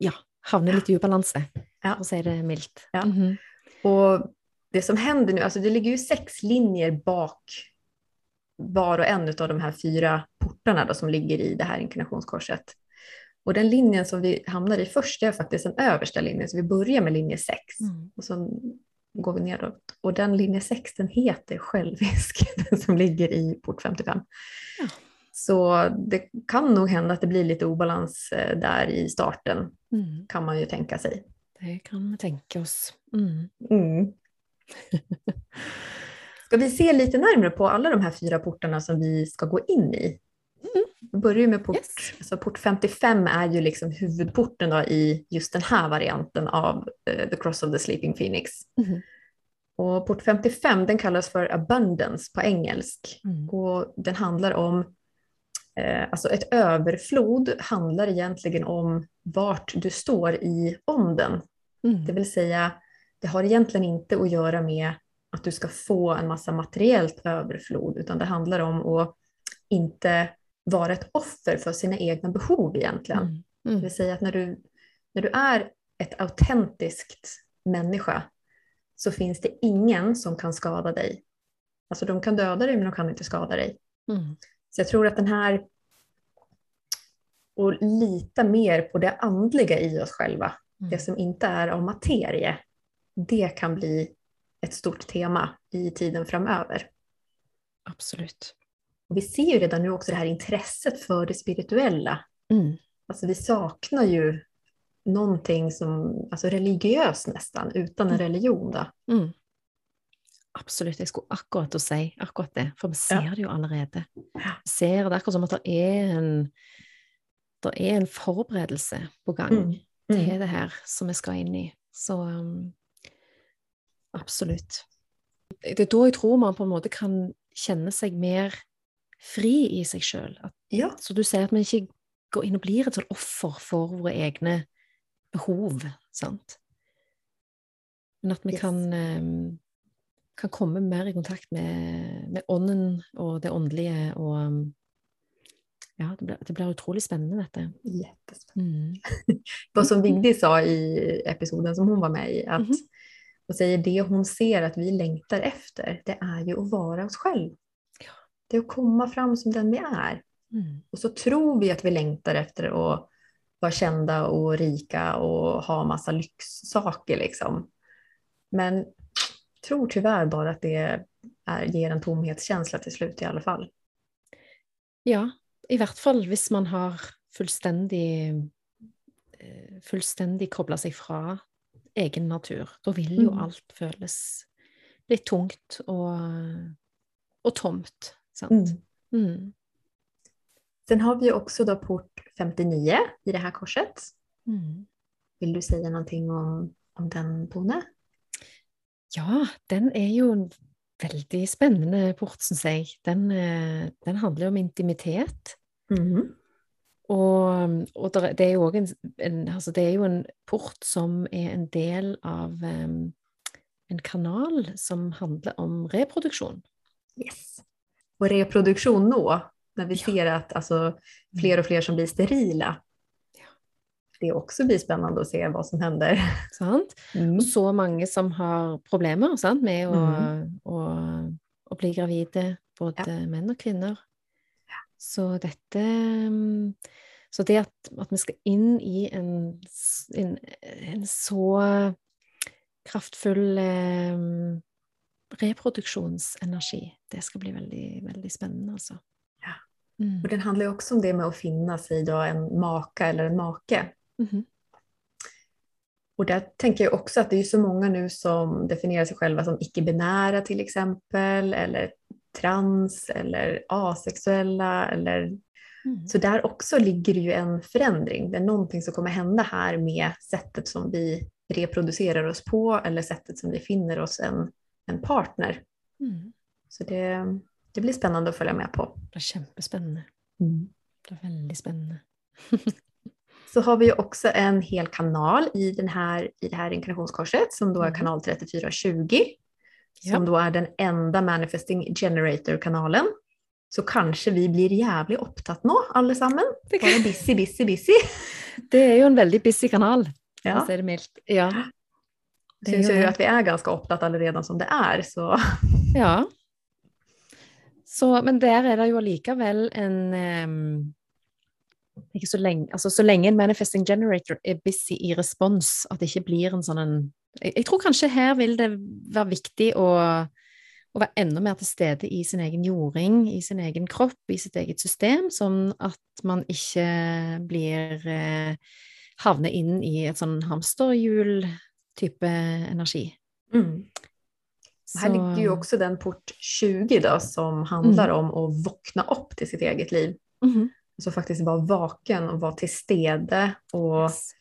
ja, 0.04 0.12
havne 0.52 0.76
litt 0.76 0.90
i 0.92 0.98
ubalanse, 1.00 1.46
Ja. 1.84 1.94
for 1.96 2.04
å 2.04 2.10
si 2.10 2.22
det 2.22 2.44
mildt. 2.44 2.90
Ja. 2.94 3.06
Mhm. 3.06 3.38
Och 3.84 4.34
det 4.74 4.82
som 4.82 4.98
händer 4.98 5.34
nu, 5.34 5.42
alltså 5.42 5.60
det 5.60 5.70
ligger 5.70 5.92
ju 5.92 5.98
sex 5.98 6.44
linjer 6.44 6.92
bak 6.92 7.42
var 8.58 9.00
och 9.00 9.06
en 9.06 9.30
av 9.30 9.48
de 9.48 9.60
här 9.60 9.72
fyra 9.72 10.28
portarna 10.40 10.86
då, 10.86 10.94
som 10.94 11.10
ligger 11.10 11.38
i 11.40 11.56
det 11.56 11.64
här 11.64 11.80
inkarnationskorset. 11.80 12.76
Och 13.50 13.54
den 13.54 13.70
linjen 13.70 14.06
som 14.06 14.22
vi 14.22 14.44
hamnar 14.48 14.78
i 14.78 14.86
först 14.86 15.24
är 15.24 15.32
faktiskt 15.32 15.64
den 15.64 15.74
översta 15.78 16.22
linjen, 16.22 16.50
så 16.50 16.58
vi 16.58 16.64
börjar 16.64 17.02
med 17.02 17.14
linje 17.14 17.38
6 17.38 17.58
Mm. 17.82 18.12
och 18.16 18.24
så 18.24 18.50
går 19.14 19.34
vi 19.34 19.42
neråt. 19.42 19.80
Och 20.02 20.14
den 20.14 20.38
linje 20.38 20.62
6 20.62 20.94
den 20.96 21.08
heter 21.08 21.58
självisk, 21.58 22.36
den 22.70 22.80
som 22.80 22.98
ligger 22.98 23.34
i 23.34 23.60
port 23.64 23.82
55. 23.82 24.20
Ja. 24.80 24.88
Så 25.32 25.90
det 26.08 26.24
kan 26.48 26.74
nog 26.74 26.90
hända 26.90 27.14
att 27.14 27.22
det 27.22 27.28
blir 27.28 27.44
lite 27.44 27.66
obalans 27.66 28.32
eh, 28.32 28.58
där 28.60 28.88
i 28.88 29.10
starten, 29.10 29.58
Mm. 29.92 30.26
kan 30.28 30.46
man 30.46 30.60
ju 30.60 30.66
tänka 30.66 30.98
sig. 30.98 31.24
Det 31.60 31.80
kan 31.84 32.12
vi 32.12 32.18
tenke 32.18 32.60
oss. 32.60 32.94
Mm. 33.14 33.50
Mm. 33.70 34.06
Ska 36.46 36.58
vi 36.58 36.70
se 36.70 36.94
lite 36.94 37.18
närmare 37.18 37.50
på 37.50 37.70
alla 37.70 37.90
de 37.90 38.02
här 38.02 38.12
fyra 38.12 38.40
portarna 38.40 38.82
som 38.82 39.00
vi 39.00 39.26
ska 39.26 39.46
gå 39.46 39.60
in 39.68 39.94
i? 39.94 40.20
Vi 41.12 41.20
börjar 41.20 41.48
med 41.48 41.64
port, 41.64 41.76
Yes. 41.76 42.14
alltså 42.18 42.38
port 42.38 42.58
55 42.60 43.28
är 43.28 43.48
ju 43.50 43.62
liksom 43.62 43.92
huvudporten 43.92 44.70
då 44.70 44.80
i 44.84 45.26
just 45.30 45.54
den 45.54 45.62
här 45.62 45.90
varianten 45.90 46.48
av 46.48 46.88
eh, 47.10 47.30
The 47.30 47.36
Cross 47.36 47.64
of 47.64 47.72
the 47.72 47.80
Sleeping 47.80 48.14
Phoenix. 48.14 48.52
Mhm. 48.78 49.02
Och 49.78 50.08
port 50.08 50.22
55 50.22 50.86
den 50.86 50.98
kallas 50.98 51.30
för 51.30 51.54
abundance 51.54 52.32
på 52.36 52.42
engelsk 52.42 53.22
Mm. 53.26 53.50
och 53.50 53.94
den 53.98 54.16
handlar 54.16 54.52
om 54.54 54.80
eh, 55.76 56.04
Alltså 56.12 56.30
ett 56.30 56.54
överflod 56.54 57.50
handlar 57.60 58.08
egentligen 58.08 58.64
om 58.64 59.08
vart 59.24 59.74
du 59.76 59.90
står 59.90 60.34
i 60.36 60.78
ånden 60.86 61.42
Mm. 61.84 62.06
det 62.06 62.14
vill 62.14 62.32
säga, 62.32 62.72
det 63.22 63.28
har 63.28 63.44
egentligen 63.44 63.84
inte 63.84 64.18
att 64.22 64.32
göra 64.32 64.62
med 64.62 64.92
att 65.32 65.44
du 65.44 65.52
ska 65.52 65.68
få 65.68 66.14
en 66.14 66.28
massa 66.28 66.52
materiellt 66.52 67.22
överflod, 67.24 67.98
utan 67.98 68.18
det 68.18 68.26
handlar 68.26 68.60
om 68.60 68.88
att 68.98 69.16
inte 69.70 70.30
vara 70.70 70.94
ett 70.94 71.10
offer 71.12 71.58
för 71.58 71.72
sina 71.72 71.98
egna 71.98 72.30
behov 72.30 72.76
egentligen. 72.78 73.22
Mm. 73.22 73.44
Det 73.64 73.70
Mm. 73.70 73.82
vill 73.82 73.96
säga 73.96 74.14
att 74.14 74.22
när 74.22 74.32
du, 74.32 74.62
när 75.14 75.22
du 75.22 75.30
är 75.30 75.72
ett 75.98 76.22
autentiskt 76.22 77.30
människa 77.66 78.24
så 78.96 79.12
finns 79.12 79.42
det 79.42 79.58
ingen 79.66 80.16
som 80.16 80.36
kan 80.38 80.54
skada 80.54 80.92
dig. 80.92 81.24
Alltså 81.90 82.06
de 82.06 82.22
kan 82.22 82.36
döda 82.36 82.66
dig 82.66 82.76
men 82.76 82.86
de 82.86 82.92
kan 82.94 83.10
inte 83.10 83.24
skada 83.24 83.56
dig. 83.56 83.78
Mm. 84.12 84.36
Så 84.70 84.82
jag 84.82 84.88
tror 84.88 85.08
att 85.08 85.16
den 85.16 85.28
här 85.28 85.66
och 87.56 87.74
lita 87.82 88.44
mer 88.44 88.82
på 88.82 88.98
det 88.98 89.12
andliga 89.12 89.80
i 89.80 90.00
oss 90.02 90.12
själva 90.12 90.54
Mm. 90.82 90.90
det 90.92 90.98
som 91.00 91.18
inte 91.18 91.48
är 91.48 91.68
av 91.68 91.82
materie, 91.84 92.60
det 93.16 93.50
kan 93.50 93.76
bli 93.76 94.16
ett 94.62 94.74
stort 94.74 95.08
tema 95.08 95.50
i 95.72 95.92
tiden 95.92 96.26
framöver. 96.26 96.90
Absolutt. 97.84 98.56
Och 99.10 99.18
vi 99.18 99.22
ser 99.22 99.44
ju 99.54 99.60
redan 99.60 99.82
nu 99.82 99.90
också 99.92 100.12
det 100.12 100.18
här 100.18 100.26
intresset 100.26 101.00
för 101.00 101.26
det 101.26 101.34
spirituella. 101.34 102.26
Mm. 102.52 102.78
Alltså 103.08 103.28
vi 103.28 103.36
saknar 103.36 104.04
ju 104.04 104.40
någonting 105.06 105.72
som, 105.72 106.16
alltså 106.32 106.48
religiöst 106.50 107.28
nästan, 107.28 107.72
utan 107.76 108.08
en 108.08 108.14
Mm. 108.14 108.28
religion. 108.28 108.72
Då. 108.72 109.14
Mm. 109.14 109.30
Absolutt. 110.52 111.00
Jeg 111.00 111.08
skulle 111.08 111.28
akkurat 111.30 111.76
å 111.76 111.80
si 111.80 112.16
akkurat 112.20 112.54
det, 112.54 112.72
for 112.78 112.88
vi 112.88 112.96
ser 112.96 113.22
Ja. 113.26 113.36
det 113.36 113.42
jo 113.42 113.50
allerede. 113.50 114.06
Vi 114.34 114.70
ser 114.70 115.10
det 115.10 115.16
akkurat 115.16 115.34
som 115.34 115.44
at 115.44 115.50
det 115.50 115.62
er 115.66 116.18
en, 116.18 116.52
det 117.64 117.74
er 117.80 117.96
en 117.98 118.08
forberedelse 118.08 119.08
på 119.26 119.34
gang 119.34 119.52
Mm. 119.54 119.80
Mm. 120.10 120.26
til 120.26 120.40
det 120.40 120.48
her 120.50 120.74
som 120.86 121.08
vi 121.08 121.14
skal 121.14 121.34
inn 121.36 121.56
i. 121.56 121.74
Så 121.94 122.14
um, 122.22 122.74
absolutt. 124.14 124.84
Det 125.64 125.80
er 125.80 125.86
da 125.86 126.04
jeg 126.06 126.14
tror 126.14 126.38
man 126.38 126.56
på 126.56 126.64
en 126.64 126.70
måte 126.70 126.90
kan 126.90 127.34
kjenne 127.56 127.92
seg 127.92 128.14
mer 128.14 128.54
fri 129.20 129.80
i 129.80 129.84
seg 129.88 130.02
sjøl. 130.06 130.36
Ja, 130.72 130.90
Så 131.00 131.14
du 131.14 131.24
sier 131.24 131.44
at 131.44 131.52
vi 131.52 131.60
ikke 131.66 131.88
går 132.32 132.46
inn 132.46 132.56
og 132.56 132.62
blir 132.62 132.88
et 132.88 132.94
sånt 132.96 133.10
offer 133.12 133.56
for 133.60 133.88
våre 133.88 134.14
egne 134.14 134.66
behov, 135.34 135.84
sant? 136.12 136.58
Men 138.24 138.32
at 138.36 138.44
vi 138.46 138.54
Yes. 138.54 138.62
kan, 138.62 138.94
eh, 138.94 139.56
kan 140.38 140.50
komme 140.50 140.82
mer 140.82 141.06
i 141.08 141.14
kontakt 141.14 141.48
med, 141.52 142.30
med 142.32 142.44
ånden 142.50 143.02
og 143.18 143.42
det 143.42 143.52
åndelige, 143.52 144.14
og 144.18 144.72
ja, 146.00 146.16
det 146.20 146.26
blir, 146.28 146.38
det 146.48 146.56
blir 146.56 146.70
utrolig 146.74 147.02
spennende, 147.04 147.44
dette. 147.44 147.74
jättespännande. 147.84 149.02
Mm. 149.28 149.86
Som 149.86 150.02
Vigdi 150.02 150.34
sa 150.34 150.62
i 150.62 151.22
episoden 151.26 151.76
som 151.76 151.88
hon 151.88 152.00
var 152.00 152.10
med 152.10 152.32
i, 152.36 152.46
att 152.46 152.62
Mhm. 152.62 152.76
hon 153.48 153.56
säger 153.56 153.78
det 153.78 154.02
hon 154.02 154.26
ser 154.26 154.62
att 154.62 154.78
vi 154.78 154.92
längtar 154.92 155.42
efter, 155.42 156.02
det 156.06 156.18
är 156.22 156.42
ju 156.46 156.60
att 156.60 156.70
vara 156.72 157.06
oss 157.06 157.16
själv. 157.16 157.56
Det 158.50 158.58
är 158.58 158.62
att 158.62 158.68
komma 158.68 159.08
fram 159.10 159.38
som 159.38 159.52
den 159.52 159.72
vi 159.72 159.78
är. 159.78 160.24
Mm. 160.52 160.82
Och 160.90 161.00
så 161.00 161.10
tror 161.10 161.60
vi 161.60 161.72
att 161.72 161.86
vi 161.86 161.92
längtar 161.92 162.36
efter 162.36 162.64
att 162.64 163.10
vara 163.60 163.72
kända 163.72 164.28
och 164.28 164.58
rika 164.58 165.16
och 165.16 165.64
ha 165.64 165.84
massa 165.84 166.12
lyxsaker 166.12 167.18
liksom. 167.18 167.70
Men 168.52 168.86
tror 169.68 169.88
tyvärr 169.88 170.26
bara 170.26 170.50
att 170.50 170.62
det 170.62 170.76
är, 170.76 171.06
ger 171.66 171.92
en 171.92 172.02
tomhetskänsla 172.02 172.80
till 172.80 172.92
slut 172.92 173.22
i 173.22 173.26
alla 173.26 173.42
fall. 173.42 173.70
Ja, 175.04 175.30
i 175.70 175.78
hvert 175.78 175.98
fall 175.98 176.26
hvis 176.28 176.52
man 176.52 176.68
har 176.68 177.02
fullstendig 177.34 178.34
eh, 179.40 179.80
fullstendig 179.86 180.50
kobla 180.52 180.78
seg 180.78 180.96
fra 180.96 181.38
egen 181.96 182.28
natur. 182.30 182.70
Da 182.84 182.92
vil 182.92 183.16
jo 183.16 183.30
Mm. 183.32 183.40
alt 183.44 183.74
føles 183.76 184.46
litt 185.10 185.26
tungt 185.26 185.82
og, 185.88 186.20
og 187.44 187.56
tomt, 187.56 188.16
sant? 188.40 188.76
Mm. 189.14 189.54
Sen 190.90 191.02
har 191.02 191.20
vi 191.20 191.26
ju 191.26 191.34
också 191.34 191.66
då 191.66 191.76
port 191.76 192.24
59 192.38 192.98
i 193.24 193.32
det 193.32 193.38
här 193.38 193.52
korset. 193.52 194.02
Mm. 194.48 194.86
Vill 195.40 195.54
du 195.54 195.62
säga 195.62 195.90
någonting 195.90 196.32
om, 196.32 196.74
om 196.94 197.10
den, 197.10 197.50
Tone? 197.50 197.82
Ja, 199.16 199.48
den 199.70 199.92
er 199.96 200.08
jo 200.08 200.32
en 200.32 200.50
veldig 201.02 201.50
spennende 201.50 202.14
port, 202.20 202.42
syns 202.42 202.66
jeg. 202.66 202.90
Den, 203.06 203.32
eh, 203.32 203.90
den 204.06 204.16
handler 204.16 204.46
jo 204.46 204.52
om 204.52 204.58
intimitet. 204.58 205.56
Og, 207.10 207.88
og 207.96 208.14
der, 208.14 208.34
det, 208.34 208.52
jo 208.54 208.66
også 208.68 208.78
en, 208.78 208.88
en, 209.18 209.48
altså 209.48 209.72
det 209.72 209.84
er 209.84 209.96
jo 209.96 210.04
en 210.06 210.26
port 210.46 210.86
som 210.86 211.24
er 211.32 211.56
en 211.56 211.66
del 211.74 212.12
av 212.24 212.62
em, 212.64 213.14
en 213.90 214.02
kanal 214.06 214.78
som 214.78 215.12
handler 215.18 215.58
om 215.58 215.88
reproduksjon. 215.90 216.62
Yes. 217.18 217.64
Och 218.20 218.30
reproduktion 218.30 219.10
nå, 219.10 219.42
när 219.76 219.86
vi 219.86 219.96
Ja. 219.96 220.06
ser 220.06 220.26
att 220.26 220.54
alltså, 220.54 221.00
fler 221.40 221.60
och 221.60 221.66
fler 221.66 221.82
som 221.82 221.96
blir 221.96 222.06
sterila. 222.08 222.76
Ja. 223.38 223.46
Det 224.20 224.32
också 224.34 224.66
blir 224.66 224.78
spännande 224.78 225.22
att 225.22 225.28
se 225.28 225.48
vad 225.48 225.66
som 225.68 225.82
händer. 225.82 226.20
Sant? 226.52 226.96
Mm. 227.16 227.36
Og 227.38 227.44
så 227.44 227.72
mange 227.74 228.08
som 228.08 228.32
har 228.32 228.78
problemer 228.90 229.36
sant, 229.38 229.62
med 229.64 229.88
å, 229.88 229.96
Mhm. 229.96 230.60
å, 230.66 231.38
å 231.72 231.76
bli 231.76 231.94
gravide, 231.94 232.58
både 232.80 233.28
menn 233.28 233.50
og 233.50 233.58
kvinner. 233.58 233.98
Så 234.98 235.38
dette 235.38 235.80
mm, 235.80 236.74
Så 237.32 237.44
det 237.44 237.58
at, 237.58 237.90
at 238.00 238.12
vi 238.12 238.18
skal 238.18 238.36
inn 238.46 238.80
i 238.82 239.08
en, 239.14 239.62
en, 240.18 240.38
en 240.82 241.06
så 241.06 241.94
kraftfull 242.90 243.58
eh, 243.58 244.18
reproduksjonsenergi, 245.30 246.94
det 247.12 247.22
skal 247.22 247.40
bli 247.40 247.52
veldig, 247.52 248.04
veldig 248.06 248.32
spennende, 248.32 248.74
altså. 248.74 248.98
Ja. 249.42 249.54
Mm. 250.06 250.22
Och 250.24 250.30
den 250.30 250.40
handlar 250.40 250.66
ju 250.66 250.72
också 250.72 250.96
om 250.96 251.02
det 251.02 251.14
med 251.14 251.26
att 251.26 251.36
finna 251.36 251.78
sig 251.78 252.04
då 252.04 252.18
en 252.18 252.60
maka 252.60 253.08
eller 253.08 253.24
en 253.24 253.36
make. 253.36 253.90
Mhm. 254.18 254.46
Och 256.18 256.26
där 256.26 256.40
tänker 256.58 256.84
jag 256.84 256.94
också 256.94 257.22
att 257.22 257.30
det 257.30 257.40
är 257.40 257.44
så 257.44 257.60
många 257.60 257.90
nu 257.90 258.10
som 258.10 258.68
definierar 258.68 259.06
sig 259.06 259.18
själva 259.18 259.44
som 259.44 259.58
icke-binära 259.60 260.42
till 260.42 260.60
exempel, 260.60 261.54
eller 261.54 261.92
trans 262.38 263.10
eller 263.10 263.64
asexuella. 263.70 264.90
Eller... 264.90 265.38
Mm. 265.86 266.08
Så 266.08 266.18
där 266.18 266.46
också 266.46 266.78
ligger 266.78 267.14
det 267.14 267.20
ju 267.20 267.32
en 267.32 267.62
förändring. 267.62 268.32
Det 268.32 268.38
är 268.38 268.42
någonting 268.42 268.82
som 268.82 268.94
kommer 268.94 269.10
hända 269.10 269.44
här 269.44 269.78
med 269.78 270.12
sättet 270.30 270.68
som 270.68 270.92
vi 270.92 271.30
reproducerar 271.54 272.24
oss 272.24 272.44
på 272.44 272.82
eller 272.86 273.02
sättet 273.02 273.38
som 273.38 273.52
vi 273.52 273.60
finner 273.60 274.00
oss 274.00 274.20
en, 274.20 274.52
en 274.90 275.02
partner. 275.02 275.62
Mm. 276.00 276.34
Så 276.70 276.84
det, 276.84 277.26
det 277.72 277.82
blir 277.82 277.94
spännande 277.94 278.30
att 278.30 278.36
följa 278.36 278.54
med 278.54 278.74
på. 278.74 278.94
Det 278.96 279.12
blir 279.12 279.22
kjempespennende. 279.22 280.04
Det 280.38 281.10
blir 281.10 281.30
veldig 281.30 281.58
spennende. 281.58 282.00
Så 283.54 283.62
har 283.62 283.78
vi 283.78 283.86
ju 283.86 283.92
också 283.92 284.32
en 284.34 284.62
hel 284.62 284.88
kanal 284.88 285.50
i, 285.54 285.72
den 285.72 285.88
här, 285.88 286.32
i 286.42 286.48
det 286.48 286.56
här 286.56 286.72
inkarnationskorset 286.72 287.54
som 287.54 287.74
då 287.74 287.82
är 287.82 287.90
Mhm. 287.90 287.98
kanal 287.98 288.22
3420. 288.22 289.20
Ja. 290.02 290.14
Som 290.16 290.26
då 290.26 290.38
är 290.38 290.52
den 290.52 290.68
enda 290.78 291.22
Manifesting 291.22 291.96
Generator-kanalen. 291.96 293.06
Så 293.70 293.82
kanske 293.82 294.32
vi 294.32 294.50
blir 294.50 294.74
jävligt 294.74 295.20
opptatt 295.20 295.64
nå, 295.64 295.84
alle 295.94 296.16
sammen. 296.16 296.44
Det, 296.70 296.80
Bare 296.82 297.00
busy, 297.04 297.36
busy, 297.36 297.66
busy. 297.66 297.94
det 298.72 298.80
er 298.80 298.96
jo 298.98 299.06
en 299.06 299.16
veldig 299.16 299.42
busy 299.44 299.68
kanal, 299.68 300.10
Ja. 300.44 300.66
Ja. 301.26 301.64
Det 302.62 302.72
Syns 302.72 302.90
ju 302.90 303.06
att 303.06 303.20
vi 303.20 303.24
är 303.24 303.42
ganska 303.42 303.72
opptatt 303.72 304.04
allerede 304.04 304.44
som 304.44 304.58
det 304.58 304.68
är. 304.70 305.02
Så 305.02 305.38
Ja. 305.96 306.28
Så, 307.86 308.22
men 308.22 308.40
der 308.40 308.64
er 308.64 308.78
det 308.78 308.90
jo 308.92 309.00
allikevel 309.00 309.70
en 309.74 310.14
em, 310.14 310.94
ikke 312.16 312.28
så 312.30 312.38
lenge, 312.38 312.68
altså 312.72 312.90
Så 312.90 313.04
lenge 313.04 313.28
en 313.28 313.38
manifesting 313.38 313.86
generator 313.86 314.38
er 314.46 314.60
busy 314.66 314.94
i 314.94 315.16
respons, 315.18 315.88
at 315.92 316.00
det 316.00 316.12
ikke 316.12 316.28
blir 316.30 316.54
en 316.54 316.64
sånn 316.64 316.84
en 316.84 317.00
jeg 317.42 317.66
tror 317.68 317.82
kanskje 317.84 318.10
her 318.10 318.34
vil 318.40 318.56
det 318.58 318.72
være 319.14 319.30
viktig 319.30 319.68
å, 319.78 319.88
å 320.26 321.02
være 321.02 321.22
enda 321.22 321.44
mer 321.46 321.58
til 321.60 321.70
stede 321.70 322.10
i 322.10 322.24
sin 322.26 322.42
egen 322.42 322.64
jording, 322.66 323.22
i 323.30 323.38
sin 323.46 323.62
egen 323.62 323.86
kropp, 323.88 324.18
i 324.34 324.38
sitt 324.42 324.58
eget 324.58 324.82
system, 324.82 325.28
sånn 325.32 325.70
at 325.78 326.24
man 326.26 326.42
ikke 326.50 326.88
blir 327.48 328.08
eh, 328.10 328.56
Havner 329.20 329.52
inn 329.52 329.82
i 329.84 330.08
et 330.08 330.18
sånn 330.18 330.40
hamsterhjul-type 332.02 332.28
energi. 332.72 333.14
mm. 333.54 333.86
Här 335.02 335.08
Så- 335.08 335.14
ligger 335.14 335.38
ju 335.42 335.50
också 335.50 335.78
den 335.78 336.00
port 336.00 336.32
20 336.38 337.00
då, 337.00 337.20
som 337.20 337.64
handlar 337.64 338.10
om 338.10 338.26
att 338.26 338.66
vakna 338.66 339.04
upp 339.04 339.36
till 339.36 339.50
sitt 339.50 339.62
eget 339.62 339.92
liv. 339.92 340.18
Mhm. 340.42 340.70
Alltså 340.98 341.12
faktiskt 341.12 341.42
vara 341.42 341.58
vaken 341.58 342.30
och 342.30 342.40
vara 342.40 342.52
till 342.52 342.70
stede 342.74 343.56
och 343.74 344.04
Yes. 344.04 344.32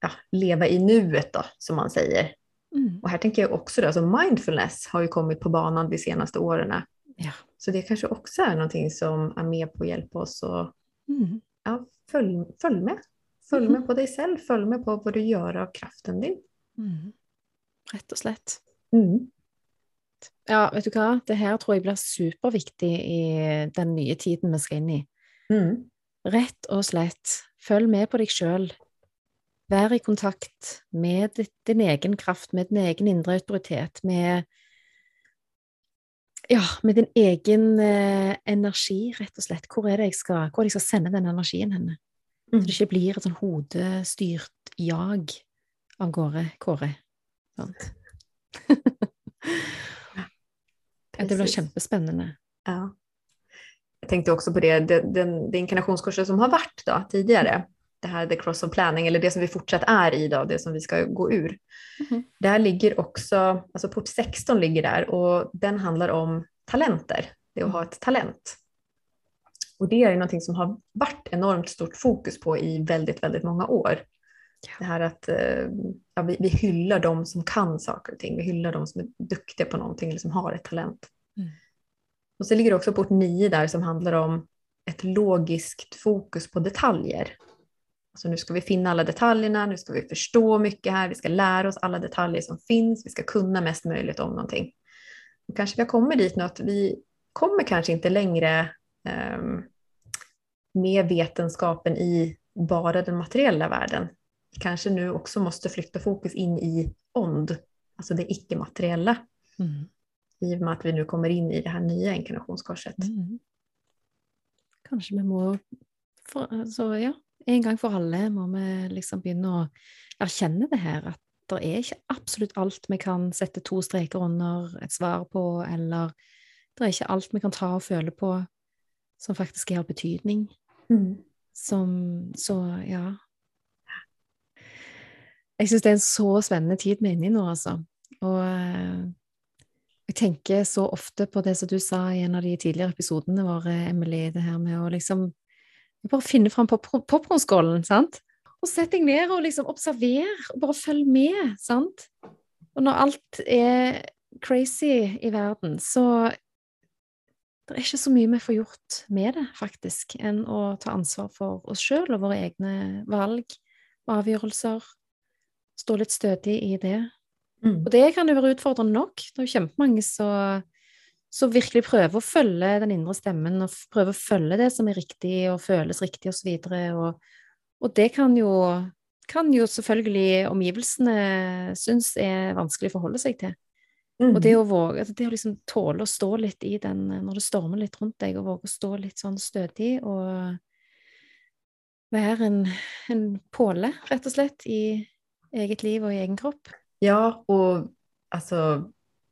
ja, 0.00 0.10
leva 0.32 0.66
i 0.68 0.78
nuet 0.78 1.32
då, 1.32 1.42
som 1.58 1.76
man 1.76 1.90
säger. 1.90 2.34
Mm. 2.76 3.00
Och 3.02 3.10
här 3.10 3.18
tänker 3.18 3.42
jag 3.42 3.52
också 3.52 3.80
då, 3.80 3.86
alltså 3.86 4.06
mindfulness 4.06 4.86
har 4.86 5.00
ju 5.00 5.08
kommit 5.08 5.40
på 5.40 5.48
banan 5.48 5.90
de 5.90 5.98
senaste 5.98 6.38
åren. 6.38 6.72
Ja. 7.16 7.30
Så 7.58 7.70
det 7.70 7.82
kanske 7.82 8.06
också 8.06 8.42
är 8.42 8.54
någonting 8.54 8.90
som 8.90 9.32
är 9.36 9.44
med 9.44 9.72
på 9.72 9.82
att 9.82 9.88
hjälpa 9.88 10.18
oss 10.18 10.42
och 10.42 10.72
Mm. 11.08 11.40
ja, 11.64 11.86
följ, 12.10 12.44
följ 12.62 12.80
med. 12.80 12.98
Följ 13.50 13.64
Mhm. 13.68 13.72
med 13.72 13.86
på 13.86 13.94
dig 13.94 14.06
själv, 14.16 14.36
följ 14.38 14.64
med 14.66 14.84
på 14.84 14.96
vad 14.96 15.14
du 15.14 15.20
gör 15.20 15.54
av 15.56 15.70
kraften 15.74 16.20
din. 16.20 16.36
Mm. 16.80 17.12
Rett 17.92 18.14
og 18.14 18.20
slett. 18.20 18.58
Mm. 18.94 19.30
Ja, 20.48 20.68
vet 20.72 20.86
du 20.88 20.94
hva? 20.94 21.18
Det 21.26 21.36
her 21.40 21.56
tror 21.60 21.76
jeg 21.76 21.84
blir 21.84 21.98
superviktig 22.00 22.92
i 22.92 23.20
den 23.76 23.94
nye 23.96 24.16
tiden 24.20 24.54
vi 24.54 24.60
skal 24.62 24.80
inn 24.80 24.94
i. 24.94 25.00
Mm. 25.52 25.84
Rett 26.32 26.70
og 26.72 26.84
slett, 26.88 27.38
følg 27.60 27.90
med 27.92 28.08
på 28.12 28.20
deg 28.20 28.32
sjøl. 28.32 28.70
Vær 29.72 29.92
i 29.96 30.00
kontakt 30.04 30.80
med 30.92 31.40
din 31.68 31.82
egen 31.84 32.16
kraft, 32.20 32.52
med 32.52 32.68
din 32.70 32.82
egen 32.84 33.08
indre 33.08 33.38
autoritet, 33.40 34.04
med 34.04 34.44
Ja, 36.52 36.60
med 36.84 36.98
din 36.98 37.06
egen 37.16 37.78
eh, 37.80 38.36
energi, 38.44 39.14
rett 39.16 39.38
og 39.40 39.46
slett. 39.46 39.64
Hvor 39.64 39.86
er 39.88 39.96
det 39.96 40.10
jeg 40.10 40.16
skal, 40.18 40.50
hvor 40.52 40.60
er 40.60 40.68
det 40.68 40.74
jeg 40.74 40.80
skal 40.82 40.90
sende 40.90 41.12
den 41.14 41.30
energien 41.30 41.72
henne? 41.72 41.96
Så 42.52 42.60
det 42.60 42.74
ikke 42.74 42.90
blir 42.92 43.16
et 43.16 43.24
sånn 43.24 43.38
hodestyrt 43.38 44.74
jag 44.76 45.32
av 45.98 46.10
gårde, 46.10 46.50
Kåre. 46.58 46.94
Sant? 47.56 47.76
Ja, 51.16 51.24
det 51.24 51.26
blir 51.26 51.38
Precis. 51.38 51.56
kjempespennende. 51.56 52.36
Ja. 52.64 52.94
Jag 54.00 54.08
tänkte 54.08 54.32
också 54.32 54.52
på 54.52 54.60
det, 54.60 54.80
det, 54.80 55.00
den, 55.00 55.50
det 55.50 55.58
inkarnationskursen 55.58 56.26
som 56.26 56.38
har 56.38 56.48
varit 56.48 56.82
då, 56.86 57.04
tidigare. 57.10 57.64
Det 58.00 58.08
här 58.08 58.26
The 58.26 58.36
Cross 58.36 58.62
of 58.62 58.72
Planning, 58.72 59.06
eller 59.06 59.20
det 59.20 59.30
som 59.30 59.40
vi 59.40 59.48
fortsatt 59.48 59.82
är 59.86 60.14
i 60.14 60.28
då, 60.28 60.44
det 60.44 60.58
som 60.58 60.72
vi 60.72 60.80
ska 60.80 61.04
gå 61.04 61.32
ur. 61.32 61.58
Mhm. 62.10 62.24
Där 62.40 62.58
ligger 62.58 63.00
också, 63.00 63.36
alltså 63.74 63.88
port 63.88 64.08
16 64.08 64.60
ligger 64.60 64.82
där 64.82 65.10
och 65.10 65.50
den 65.52 65.78
handlar 65.78 66.08
om 66.08 66.44
talenter, 66.64 67.30
det 67.54 67.60
är 67.60 67.64
att 67.64 67.72
ha 67.72 67.82
ett 67.82 68.00
talent. 68.00 68.56
Och 69.78 69.88
det 69.88 70.04
är 70.04 70.10
ju 70.10 70.16
någonting 70.16 70.40
som 70.40 70.54
har 70.54 70.76
varit 70.92 71.28
enormt 71.30 71.68
stort 71.68 71.96
fokus 71.96 72.40
på 72.40 72.58
i 72.58 72.82
väldigt, 72.82 73.22
väldigt 73.22 73.42
många 73.42 73.66
år. 73.66 73.98
Det 74.78 74.84
här 74.84 75.00
att 75.00 75.28
eh, 75.28 75.68
ja, 76.14 76.22
vi, 76.22 76.36
vi 76.40 76.48
hyllar 76.48 77.00
de 77.00 77.26
som 77.26 77.44
kan 77.44 77.80
saker 77.80 78.12
och 78.12 78.18
ting, 78.18 78.36
vi 78.36 78.42
hyllar 78.42 78.72
de 78.72 78.86
som 78.86 79.00
är 79.00 79.06
duktiga 79.18 79.66
på 79.66 79.76
någonting 79.76 80.08
eller 80.08 80.18
som 80.18 80.30
har 80.30 80.52
ett 80.52 80.64
talent. 80.64 81.08
Mm. 81.36 81.50
Och 82.38 82.46
så 82.46 82.54
ligger 82.54 82.70
det 82.70 82.76
också 82.76 82.92
port 82.92 83.10
9 83.10 83.48
där 83.48 83.66
som 83.66 83.82
handlar 83.82 84.12
om 84.12 84.46
ett 84.90 85.04
logiskt 85.04 85.94
fokus 85.94 86.50
på 86.50 86.60
detaljer. 86.60 87.36
Alltså 88.12 88.28
nu 88.28 88.36
ska 88.36 88.54
vi 88.54 88.60
finna 88.60 88.90
alla 88.90 89.04
detaljerna, 89.04 89.66
nu 89.66 89.76
ska 89.76 89.92
vi 89.92 90.08
förstå 90.08 90.58
mycket 90.58 90.92
här, 90.92 91.08
vi 91.08 91.14
ska 91.14 91.28
lära 91.28 91.68
oss 91.68 91.76
alla 91.76 91.98
detaljer 91.98 92.42
som 92.42 92.58
finns, 92.58 93.06
vi 93.06 93.10
ska 93.10 93.22
kunna 93.22 93.60
mest 93.60 93.84
möjligt 93.84 94.20
om 94.20 94.30
någonting. 94.30 94.72
Och 95.48 95.56
kanske 95.56 95.76
vi 95.76 95.82
har 95.82 95.88
kommit 95.88 96.18
dit 96.18 96.36
nu 96.36 96.44
att 96.44 96.60
vi 96.60 97.02
kommer 97.32 97.64
kanske 97.66 97.92
inte 97.92 98.10
längre 98.10 98.70
ehm, 99.08 99.62
med 100.74 101.08
vetenskapen 101.08 101.96
i 101.96 102.36
bara 102.54 103.02
den 103.02 103.16
materiella 103.16 103.68
världen. 103.68 104.08
Kanske 104.60 104.90
nu 104.90 105.10
också 105.10 105.40
måste 105.40 105.68
flytta 105.68 106.00
fokus 106.00 106.34
in 106.34 106.58
i 106.58 106.94
ond, 107.12 107.56
alltså 107.96 108.14
det 108.14 108.32
icke-materiella, 108.32 109.16
Mm. 109.58 109.88
i 110.40 110.56
och 110.56 110.60
med 110.60 110.72
att 110.72 110.84
vi 110.84 110.92
nu 110.92 111.04
kommer 111.04 111.28
in 111.28 111.50
i 111.50 111.62
det 111.62 111.68
här 111.68 111.80
nya 111.80 112.14
inkarnationskorset. 112.14 112.98
Mm. 112.98 113.38
Kanskje 114.88 115.16
vi 115.16 115.22
må 115.22 115.58
for, 116.28 116.48
altså, 116.50 116.94
ja, 116.94 117.12
En 117.46 117.62
gang 117.62 117.78
for 117.78 117.92
alle 117.92 118.30
må 118.30 118.46
vi 118.54 118.88
liksom 118.88 119.20
å 119.20 119.68
erkjenne 120.20 120.68
det 120.70 120.78
her, 120.80 121.08
at 121.08 121.20
det 121.50 121.58
er 121.60 121.82
ikke 121.82 122.00
absolutt 122.08 122.56
alt 122.56 122.86
vi 122.88 122.96
kan 122.96 123.32
sette 123.32 123.60
to 123.60 123.82
streker 123.82 124.22
under 124.24 124.78
et 124.82 124.92
svar 124.92 125.24
på, 125.24 125.62
eller 125.68 126.14
det 126.74 126.84
er 126.84 126.92
ikke 126.94 127.10
alt 127.10 127.34
vi 127.34 127.40
kan 127.40 127.50
ta 127.50 127.74
og 127.74 127.82
føle 127.82 128.10
på 128.10 128.46
som 129.20 129.34
faktisk 129.34 129.70
har 129.76 129.84
betydning. 129.84 130.48
Mm. 130.88 131.22
Som 131.54 132.32
Så 132.36 132.56
ja. 132.88 133.14
Jeg 135.60 135.70
syns 135.70 135.84
det 135.84 135.90
er 135.90 135.98
en 135.98 136.02
så 136.02 136.30
spennende 136.42 136.78
tid 136.80 136.98
vi 137.00 137.12
er 137.12 137.18
inne 137.18 137.28
i 137.28 137.34
nå, 137.34 137.44
altså. 137.52 137.76
Og 138.24 138.38
eh, 138.42 139.04
jeg 140.10 140.18
tenker 140.18 140.64
så 140.68 140.86
ofte 140.92 141.26
på 141.30 141.42
det 141.44 141.54
som 141.58 141.70
du 141.70 141.78
sa 141.82 142.08
i 142.12 142.24
en 142.26 142.36
av 142.36 142.44
de 142.44 142.56
tidligere 142.60 142.92
episodene 142.94 143.46
våre, 143.46 143.72
Emily, 143.90 144.26
det 144.34 144.42
her 144.44 144.58
med 144.60 144.80
å 144.80 144.90
liksom 144.92 145.28
bare 146.10 146.24
finne 146.24 146.52
fram 146.52 146.68
på 146.68 146.78
popkornskålen, 146.82 147.84
sant? 147.86 148.20
Og 148.60 148.68
sett 148.68 148.92
deg 148.92 149.04
ned 149.06 149.32
og 149.32 149.44
liksom 149.44 149.68
observer, 149.70 150.28
og 150.52 150.60
bare 150.62 150.76
følg 150.76 151.08
med, 151.08 151.54
sant? 151.60 152.08
Og 152.74 152.84
når 152.84 153.00
alt 153.06 153.40
er 153.46 154.02
crazy 154.44 154.90
i 155.22 155.30
verden, 155.32 155.78
så 155.80 156.32
det 157.64 157.78
er 157.78 157.80
ikke 157.80 158.00
så 158.02 158.12
mye 158.12 158.32
vi 158.34 158.42
får 158.44 158.56
gjort 158.58 158.98
med 159.16 159.38
det, 159.38 159.46
faktisk, 159.56 160.18
enn 160.20 160.42
å 160.44 160.74
ta 160.80 160.92
ansvar 160.92 161.30
for 161.32 161.62
oss 161.70 161.80
sjøl 161.80 162.10
og 162.12 162.26
våre 162.26 162.42
egne 162.50 163.04
valg 163.08 163.56
og 164.04 164.18
avgjørelser. 164.18 164.84
Stå 165.78 165.96
litt 165.98 166.14
stødig 166.14 166.56
i 166.62 166.76
det. 166.80 167.00
Mm. 167.64 167.80
Og 167.80 167.90
det 167.92 168.04
kan 168.14 168.28
jo 168.28 168.36
være 168.36 168.54
utfordrende 168.54 168.94
nok. 168.94 169.16
Det 169.16 169.40
er 169.40 169.46
jo 169.46 169.54
kjempemange 169.54 170.04
som 170.04 171.52
virkelig 171.54 171.84
prøver 171.88 172.20
å 172.20 172.24
følge 172.24 172.74
den 172.84 172.92
indre 172.94 173.16
stemmen, 173.16 173.62
og 173.64 173.72
prøver 173.92 174.12
å 174.12 174.18
følge 174.18 174.60
det 174.60 174.70
som 174.74 174.90
er 174.90 174.98
riktig 175.00 175.38
og 175.50 175.62
føles 175.64 176.02
riktig, 176.04 176.30
og 176.30 176.36
så 176.38 176.48
videre. 176.48 176.82
Og, 176.94 177.32
og 177.82 177.94
det 177.96 178.10
kan 178.14 178.36
jo, 178.38 178.52
kan 179.30 179.50
jo 179.54 179.66
selvfølgelig 179.70 180.46
omgivelsene 180.50 181.16
synes 181.78 182.14
er 182.20 182.54
vanskelig 182.58 182.92
å 182.92 182.98
forholde 182.98 183.22
seg 183.22 183.40
til. 183.40 183.56
Mm. 184.22 184.28
Og 184.30 184.38
det 184.44 184.52
mm. 184.54 184.60
å 184.60 184.66
våge, 184.68 185.06
det 185.10 185.26
å 185.26 185.32
liksom 185.32 185.56
tåle 185.66 186.04
å 186.04 186.10
stå 186.10 186.28
litt 186.38 186.62
i 186.68 186.76
den 186.78 187.08
når 187.10 187.40
det 187.40 187.48
stormer 187.48 187.80
litt 187.80 187.98
rundt 187.98 188.20
deg, 188.22 188.38
og 188.38 188.46
våge 188.46 188.68
å 188.68 188.74
stå 188.76 188.92
litt 189.02 189.18
sånn 189.18 189.40
stødig 189.42 189.96
og 190.06 190.54
være 192.14 192.46
en, 192.46 192.60
en 193.10 193.24
påle, 193.50 193.90
rett 194.06 194.28
og 194.28 194.36
slett, 194.36 194.62
i 194.70 195.02
eget 195.54 195.82
liv 195.82 196.04
og 196.04 196.14
i 196.14 196.18
egen 196.22 196.36
kropp. 196.36 196.68
Ja, 196.98 197.44
och 197.48 197.92
alltså 198.28 198.90